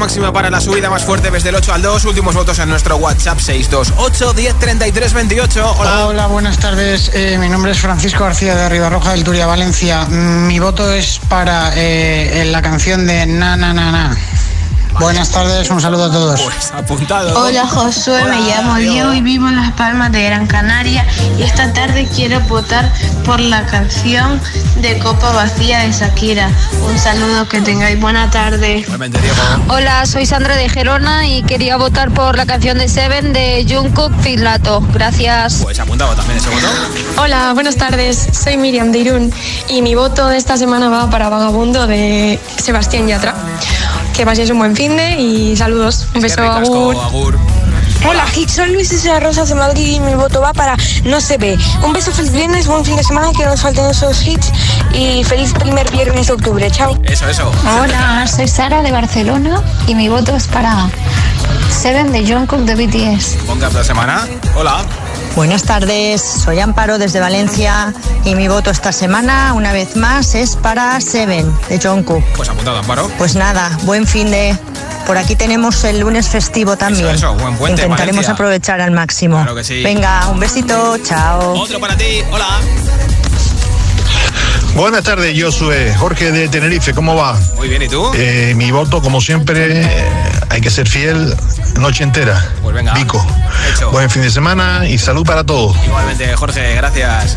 Máxima 0.00 0.32
para 0.32 0.50
la 0.50 0.60
subida 0.62 0.88
más 0.88 1.04
fuerte 1.04 1.30
desde 1.30 1.50
el 1.50 1.54
8 1.56 1.74
al 1.74 1.82
2. 1.82 2.06
Últimos 2.06 2.34
votos 2.34 2.58
en 2.58 2.70
nuestro 2.70 2.96
WhatsApp 2.96 3.38
628 3.38 4.32
10 4.32 4.58
33 4.58 5.12
28. 5.12 5.74
Hola. 5.78 6.06
Hola, 6.06 6.26
buenas 6.26 6.58
tardes. 6.58 7.10
Eh, 7.14 7.36
mi 7.38 7.48
nombre 7.50 7.72
es 7.72 7.78
Francisco 7.78 8.24
García 8.24 8.56
de 8.56 8.68
Ribarroja 8.70 9.12
del 9.12 9.22
Turia, 9.24 9.46
Valencia. 9.46 10.06
Mm, 10.06 10.46
Mi 10.46 10.58
voto 10.58 10.90
es 10.90 11.20
para 11.28 11.72
eh, 11.76 12.44
la 12.46 12.62
canción 12.62 13.06
de 13.06 13.26
Na 13.26 13.56
Na 13.56 13.74
Na 13.74 13.92
Na. 13.92 14.16
Buenas 15.00 15.30
tardes, 15.30 15.70
un 15.70 15.80
saludo 15.80 16.04
a 16.04 16.12
todos. 16.12 16.42
Pues 16.42 16.72
apuntado. 16.72 17.42
Hola 17.42 17.66
Josué, 17.66 18.22
me 18.26 18.38
llamo 18.42 18.76
Diego 18.76 19.14
y 19.14 19.22
vivo 19.22 19.48
en 19.48 19.56
Las 19.56 19.72
Palmas 19.72 20.12
de 20.12 20.22
Gran 20.24 20.46
Canaria 20.46 21.06
y 21.38 21.42
esta 21.42 21.72
tarde 21.72 22.06
quiero 22.14 22.38
votar 22.40 22.92
por 23.24 23.40
la 23.40 23.64
canción 23.64 24.38
de 24.82 24.98
Copa 24.98 25.32
Vacía 25.32 25.78
de 25.78 25.92
Shakira. 25.92 26.50
Un 26.86 26.98
saludo, 26.98 27.48
que 27.48 27.62
tengáis 27.62 27.98
buena 27.98 28.30
tarde. 28.30 28.84
Hola, 29.68 30.04
soy 30.04 30.26
Sandra 30.26 30.54
de 30.54 30.68
Gerona 30.68 31.26
y 31.26 31.44
quería 31.44 31.78
votar 31.78 32.10
por 32.10 32.36
la 32.36 32.44
canción 32.44 32.76
de 32.76 32.86
Seven 32.86 33.32
de 33.32 33.66
Jungkook 33.66 34.12
Pilato. 34.22 34.82
Gracias. 34.92 35.60
Pues 35.62 35.80
apuntado 35.80 36.14
también 36.14 36.36
ese 36.36 36.50
voto. 36.50 36.66
Hola, 37.16 37.54
buenas 37.54 37.76
tardes. 37.76 38.28
Soy 38.32 38.58
Miriam 38.58 38.92
de 38.92 38.98
Irún 38.98 39.32
y 39.70 39.80
mi 39.80 39.94
voto 39.94 40.28
de 40.28 40.36
esta 40.36 40.58
semana 40.58 40.90
va 40.90 41.08
para 41.08 41.30
Vagabundo 41.30 41.86
de 41.86 42.38
Sebastián 42.58 43.08
Yatra. 43.08 43.34
Que 44.20 44.26
paséis 44.26 44.50
un 44.50 44.58
buen 44.58 44.76
fin 44.76 44.98
de 44.98 45.18
y 45.18 45.56
saludos. 45.56 46.06
Un 46.14 46.20
beso, 46.20 46.42
agur. 46.42 46.94
agur. 46.94 47.38
Hola, 48.06 48.26
Hit, 48.26 48.50
soy 48.50 48.70
Luis 48.70 48.88
César 48.88 49.22
Rosas 49.22 49.48
de 49.48 49.54
Madrid 49.54 49.94
y 49.94 50.00
mi 50.00 50.12
voto 50.12 50.42
va 50.42 50.52
para 50.52 50.76
No 51.04 51.22
se 51.22 51.38
ve. 51.38 51.56
Un 51.82 51.94
beso, 51.94 52.12
feliz 52.12 52.30
viernes, 52.30 52.66
buen 52.66 52.84
fin 52.84 52.96
de 52.96 53.02
semana, 53.02 53.30
que 53.34 53.44
no 53.44 53.52
nos 53.52 53.62
falten 53.62 53.86
esos 53.86 54.26
hits 54.26 54.52
y 54.92 55.24
feliz 55.24 55.54
primer 55.54 55.90
viernes 55.90 56.26
de 56.26 56.34
octubre. 56.34 56.70
Chao. 56.70 57.00
Eso, 57.04 57.30
eso. 57.30 57.50
Hola, 57.82 58.26
soy 58.26 58.46
Sara 58.46 58.82
de 58.82 58.92
Barcelona 58.92 59.62
y 59.86 59.94
mi 59.94 60.10
voto 60.10 60.36
es 60.36 60.48
para 60.48 60.90
Seven 61.70 62.12
de 62.12 62.20
Jungkook 62.22 62.60
de 62.66 62.74
BTS. 62.74 63.36
Ponga 63.46 63.68
esta 63.68 63.82
semana. 63.82 64.28
Hola. 64.54 64.84
Buenas 65.36 65.62
tardes, 65.62 66.20
soy 66.22 66.60
Amparo 66.60 66.98
desde 66.98 67.20
Valencia 67.20 67.94
y 68.24 68.34
mi 68.34 68.48
voto 68.48 68.70
esta 68.70 68.92
semana, 68.92 69.54
una 69.54 69.72
vez 69.72 69.96
más, 69.96 70.34
es 70.34 70.56
para 70.56 71.00
Seven 71.00 71.50
de 71.68 71.78
Jungkook. 71.80 72.22
Pues 72.36 72.48
apuntado, 72.48 72.78
Amparo. 72.78 73.08
Pues 73.16 73.36
nada, 73.36 73.70
buen 73.84 74.06
fin 74.06 74.30
de... 74.30 74.56
Por 75.06 75.16
aquí 75.16 75.34
tenemos 75.36 75.82
el 75.84 76.00
lunes 76.00 76.28
festivo 76.28 76.76
también. 76.76 77.06
Eso, 77.06 77.32
eso, 77.32 77.34
buen 77.34 77.56
puente, 77.56 77.82
Intentaremos 77.82 78.16
Valencia. 78.16 78.32
aprovechar 78.34 78.80
al 78.80 78.90
máximo. 78.92 79.36
Claro 79.38 79.54
que 79.56 79.64
sí. 79.64 79.82
Venga, 79.82 80.28
un 80.28 80.38
besito, 80.38 80.98
chao. 80.98 81.54
Otro 81.58 81.80
para 81.80 81.96
ti. 81.96 82.22
Hola. 82.30 82.46
Buenas 84.76 85.02
tardes, 85.02 85.34
Josué. 85.42 85.94
Jorge 85.98 86.30
de 86.30 86.48
Tenerife, 86.48 86.92
¿cómo 86.92 87.16
va? 87.16 87.36
Muy 87.56 87.68
bien, 87.68 87.82
¿y 87.82 87.88
tú? 87.88 88.12
Eh, 88.14 88.52
mi 88.56 88.70
voto, 88.70 89.02
como 89.02 89.20
siempre, 89.20 89.82
eh, 89.82 90.12
hay 90.48 90.60
que 90.60 90.70
ser 90.70 90.88
fiel 90.88 91.34
noche 91.80 92.04
entera. 92.04 92.46
Pues 92.62 92.74
venga. 92.74 92.92
Vico. 92.94 93.24
Hecho. 93.68 93.90
Buen 93.90 94.10
fin 94.10 94.22
de 94.22 94.30
semana 94.30 94.86
y 94.86 94.98
salud 94.98 95.24
para 95.24 95.44
todos. 95.44 95.76
Igualmente, 95.84 96.34
Jorge, 96.36 96.74
gracias. 96.74 97.36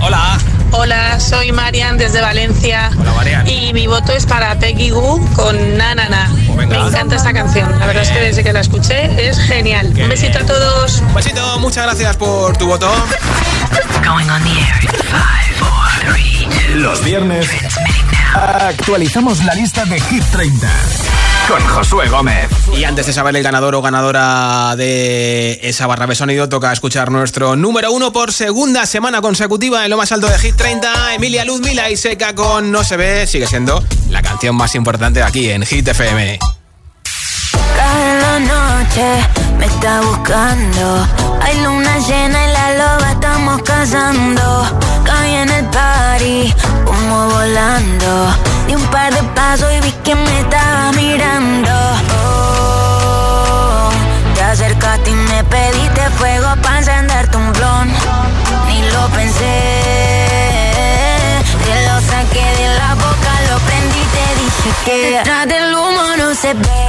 Hola. 0.00 0.38
Hola, 0.72 1.20
soy 1.20 1.52
Marian 1.52 1.98
desde 1.98 2.20
Valencia. 2.20 2.90
Hola, 2.98 3.12
Marian. 3.12 3.48
Y 3.48 3.72
mi 3.72 3.86
voto 3.86 4.12
es 4.12 4.26
para 4.26 4.58
Peggy 4.58 4.90
Goo 4.90 5.20
con 5.34 5.76
Na 5.76 5.94
Na 5.94 6.08
Na. 6.08 6.30
Pues 6.54 6.68
Me 6.68 6.76
encanta 6.76 7.16
esta 7.16 7.32
canción. 7.32 7.78
La 7.78 7.86
verdad 7.86 8.02
es 8.02 8.10
que 8.10 8.20
desde 8.20 8.42
que 8.42 8.52
la 8.52 8.60
escuché 8.60 9.28
es 9.28 9.38
genial. 9.38 9.92
Un 9.96 10.08
besito 10.08 10.38
a 10.38 10.46
todos. 10.46 11.00
Un 11.00 11.14
besito, 11.14 11.58
muchas 11.60 11.84
gracias 11.84 12.16
por 12.16 12.56
tu 12.56 12.66
voto. 12.66 12.90
Going 14.04 14.28
on 14.28 14.42
the 14.42 14.50
air 14.50 14.82
in 14.82 14.90
five, 15.10 15.54
four, 15.58 16.12
three, 16.12 16.46
two. 16.68 16.74
Los 16.78 17.04
viernes 17.04 17.48
actualizamos 18.34 19.44
la 19.44 19.54
lista 19.54 19.84
de 19.84 20.00
Hit 20.00 20.24
30 20.32 20.68
con 21.48 21.60
Josué 21.66 22.08
Gómez. 22.08 22.48
Y 22.76 22.84
antes 22.84 23.06
de 23.06 23.12
saber 23.12 23.36
el 23.36 23.42
ganador 23.42 23.74
o 23.74 23.82
ganadora 23.82 24.74
de 24.76 25.58
esa 25.62 25.86
barra 25.86 26.06
de 26.06 26.14
sonido, 26.14 26.48
toca 26.48 26.72
escuchar 26.72 27.10
nuestro 27.10 27.56
número 27.56 27.92
uno 27.92 28.12
por 28.12 28.32
segunda 28.32 28.86
semana 28.86 29.20
consecutiva 29.20 29.84
en 29.84 29.90
lo 29.90 29.96
más 29.96 30.12
alto 30.12 30.28
de 30.28 30.38
Hit 30.38 30.56
30. 30.56 31.14
Emilia 31.14 31.44
Luzmila 31.44 31.90
y 31.90 31.96
Seca 31.96 32.34
con 32.34 32.70
No 32.70 32.84
se 32.84 32.96
ve 32.96 33.26
sigue 33.26 33.46
siendo 33.46 33.82
la 34.10 34.22
canción 34.22 34.56
más 34.56 34.74
importante 34.74 35.22
aquí 35.22 35.50
en 35.50 35.64
Hit 35.64 35.88
FM. 35.88 36.38
Cae 37.76 38.20
la 38.20 38.38
noche, 38.38 39.28
me 39.58 39.66
está 39.66 40.00
buscando. 40.00 41.08
Hay 41.42 41.60
luna 41.62 41.98
llena 41.98 42.44
y 42.44 42.52
la 42.52 42.74
loba 42.74 43.12
estamos 43.12 43.62
cazando. 43.62 44.80
Caí 45.04 45.34
en 45.34 45.48
el 45.50 45.64
party, 45.66 46.54
humo 46.86 47.28
volando. 47.30 48.34
Di 48.66 48.74
un 48.74 48.86
par 48.86 49.12
de 49.12 49.22
pasos 49.34 49.68
y 49.74 49.80
vi 49.80 49.93
que 50.04 50.14
me 50.14 50.40
estaba 50.40 50.92
mirando. 50.92 51.70
Oh, 52.20 53.90
te 54.34 54.42
acercaste 54.42 55.10
y 55.10 55.14
me 55.14 55.42
pediste 55.44 56.10
fuego 56.18 56.48
para 56.62 56.78
encenderte 56.78 57.36
un 57.38 57.52
blon. 57.52 57.88
Ni 58.68 58.82
lo 58.90 59.08
pensé, 59.08 59.60
te 61.64 61.74
lo 61.88 62.00
saqué 62.02 62.44
de 62.60 62.68
la 62.78 62.94
boca, 62.94 63.32
lo 63.50 63.58
prendí 63.60 63.98
y 63.98 64.06
te 64.16 64.26
dije 64.42 64.70
que 64.84 65.10
detrás 65.10 65.48
del 65.48 65.74
humo 65.74 66.16
no 66.18 66.34
se 66.34 66.52
ve. 66.52 66.84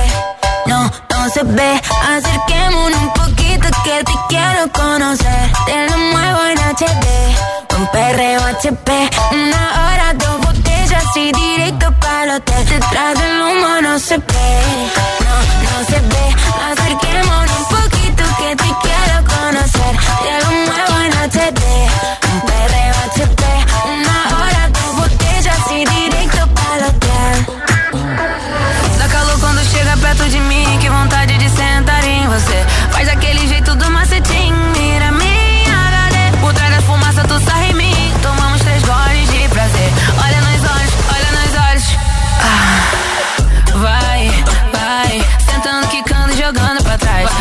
No, 0.66 0.92
no 1.12 1.30
se 1.30 1.44
ve. 1.44 1.82
Acerquémonos 2.18 3.02
un 3.02 3.14
poquito 3.14 3.68
que 3.86 4.04
te 4.04 4.14
quiero 4.28 4.70
conocer. 4.74 5.52
Te 5.66 5.90
lo 5.90 5.98
muevo 5.98 6.40
en 6.52 6.58
HD. 6.60 7.08
Un 7.78 7.88
perreo 7.88 8.42
HP. 8.44 9.10
Una 9.32 9.64
hora, 9.88 10.14
dos 10.16 10.45
botellas 10.86 11.18
y 11.18 11.32
directo 11.32 11.92
para 12.00 12.24
el 12.24 12.30
hotel. 12.32 12.66
Detrás 12.68 13.20
del 13.20 13.42
humo 13.42 13.82
no 13.82 14.00
se 14.00 14.18
ve. 14.18 14.92
No, 15.26 15.36
no 15.64 15.86
se 15.88 16.00
ve. 16.00 16.26
Acerquémonos 16.72 17.60
un 17.60 17.66
poquito 17.78 18.24
que 18.38 18.56
te 18.56 18.70
quiero 18.84 19.18
conocer. 19.36 19.94
Te 20.24 20.34
lo 20.44 20.52
muevo 20.52 20.96
en 21.06 21.14
HD. 21.30 21.55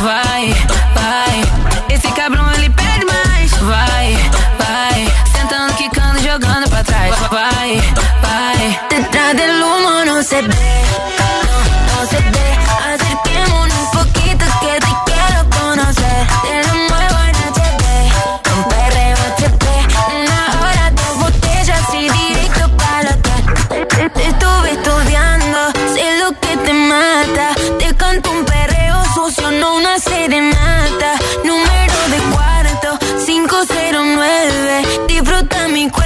Vai, 0.05 0.54
serenata. 30.05 31.11
Número 31.45 31.99
de 32.13 32.19
cuarto, 32.35 32.99
509. 33.27 35.07
Disfruta 35.09 35.69
mi 35.69 35.89
cuerpo 35.91 36.04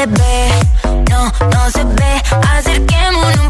se 0.00 0.06
ve. 0.06 0.48
No, 1.10 1.24
no 1.24 1.70
se 1.70 1.84
ve. 1.84 2.22
Acerquémonos 2.56 3.38
un 3.38 3.49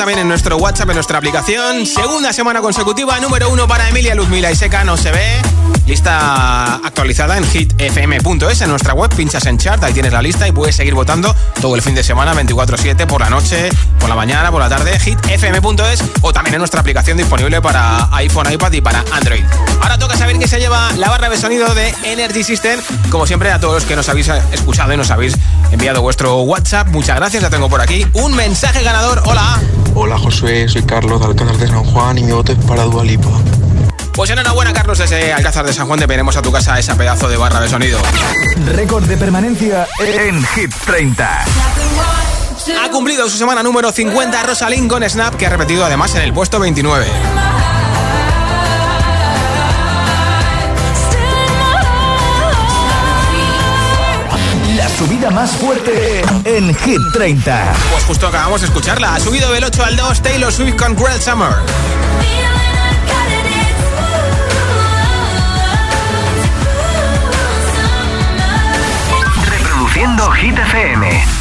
también 0.00 0.20
en 0.20 0.28
nuestro 0.28 0.56
WhatsApp, 0.56 0.88
en 0.88 0.94
nuestra 0.94 1.18
aplicación. 1.18 1.84
Segunda 1.84 2.32
semana 2.32 2.62
consecutiva, 2.62 3.20
número 3.20 3.50
uno 3.50 3.68
para 3.68 3.86
Emilia 3.86 4.14
Luzmila 4.14 4.50
y 4.50 4.56
Seca, 4.56 4.82
no 4.82 4.96
se 4.96 5.10
ve. 5.10 5.42
Lista 5.90 6.76
actualizada 6.76 7.36
en 7.36 7.44
hitfm.es, 7.44 8.60
en 8.60 8.70
nuestra 8.70 8.94
web, 8.94 9.12
pinchas 9.12 9.44
en 9.46 9.58
chart, 9.58 9.82
ahí 9.82 9.92
tienes 9.92 10.12
la 10.12 10.22
lista 10.22 10.46
y 10.46 10.52
puedes 10.52 10.76
seguir 10.76 10.94
votando 10.94 11.34
todo 11.60 11.74
el 11.74 11.82
fin 11.82 11.96
de 11.96 12.04
semana, 12.04 12.32
24-7, 12.32 13.08
por 13.08 13.20
la 13.20 13.28
noche, 13.28 13.68
por 13.98 14.08
la 14.08 14.14
mañana, 14.14 14.52
por 14.52 14.60
la 14.60 14.68
tarde, 14.68 14.96
hitfm.es 15.00 16.04
o 16.20 16.32
también 16.32 16.54
en 16.54 16.58
nuestra 16.60 16.80
aplicación 16.80 17.16
disponible 17.16 17.60
para 17.60 18.08
iPhone, 18.12 18.52
iPad 18.52 18.70
y 18.70 18.80
para 18.80 19.04
Android. 19.10 19.42
Ahora 19.82 19.98
toca 19.98 20.16
saber 20.16 20.38
qué 20.38 20.46
se 20.46 20.60
lleva 20.60 20.92
la 20.92 21.08
barra 21.08 21.28
de 21.28 21.36
sonido 21.36 21.74
de 21.74 21.92
Energy 22.04 22.44
System. 22.44 22.78
Como 23.10 23.26
siempre, 23.26 23.50
a 23.50 23.58
todos 23.58 23.74
los 23.74 23.84
que 23.84 23.96
nos 23.96 24.08
habéis 24.08 24.28
escuchado 24.52 24.92
y 24.92 24.96
nos 24.96 25.10
habéis 25.10 25.34
enviado 25.72 26.02
vuestro 26.02 26.42
WhatsApp, 26.42 26.86
muchas 26.86 27.16
gracias, 27.16 27.42
ya 27.42 27.50
tengo 27.50 27.68
por 27.68 27.80
aquí 27.80 28.06
un 28.12 28.36
mensaje 28.36 28.84
ganador. 28.84 29.24
Hola. 29.24 29.58
Hola 29.96 30.16
Josué, 30.18 30.68
soy 30.68 30.84
Carlos 30.84 31.18
de 31.18 31.26
Alcázar 31.26 31.56
de 31.56 31.66
San 31.66 31.82
Juan 31.82 32.16
y 32.16 32.22
mi 32.22 32.30
voto 32.30 32.52
es 32.52 32.64
para 32.64 32.84
Dualipa. 32.84 33.28
Pues 34.20 34.28
enhorabuena 34.28 34.74
Carlos 34.74 34.98
desde 34.98 35.32
Alcázar 35.32 35.64
de 35.64 35.72
San 35.72 35.86
Juan, 35.86 35.98
te 35.98 36.04
veremos 36.04 36.36
a 36.36 36.42
tu 36.42 36.52
casa 36.52 36.78
esa 36.78 36.94
pedazo 36.94 37.26
de 37.26 37.38
barra 37.38 37.58
de 37.58 37.70
sonido. 37.70 37.98
Récord 38.66 39.06
de 39.06 39.16
permanencia 39.16 39.88
en 39.98 40.44
Hit 40.44 40.74
30. 40.84 41.44
Ha 42.82 42.90
cumplido 42.90 43.30
su 43.30 43.38
semana 43.38 43.62
número 43.62 43.90
50 43.90 44.42
Rosalind 44.42 44.90
con 44.90 45.08
Snap, 45.08 45.36
que 45.36 45.46
ha 45.46 45.48
repetido 45.48 45.86
además 45.86 46.14
en 46.16 46.20
el 46.20 46.34
puesto 46.34 46.60
29. 46.60 47.06
La 54.76 54.88
subida 54.98 55.30
más 55.30 55.52
fuerte 55.52 56.22
en 56.44 56.74
Hit 56.74 57.00
30. 57.14 57.72
Pues 57.90 58.04
justo 58.04 58.26
acabamos 58.26 58.60
de 58.60 58.66
escucharla. 58.66 59.14
Ha 59.14 59.20
subido 59.20 59.50
del 59.50 59.64
8 59.64 59.82
al 59.82 59.96
2 59.96 60.20
Taylor 60.20 60.52
Swift 60.52 60.76
con 60.76 60.94
Cruel 60.94 61.18
Summer. 61.22 62.09
Reproduciendo 70.00 70.30
Hit 70.32 70.58
FM. 70.58 71.39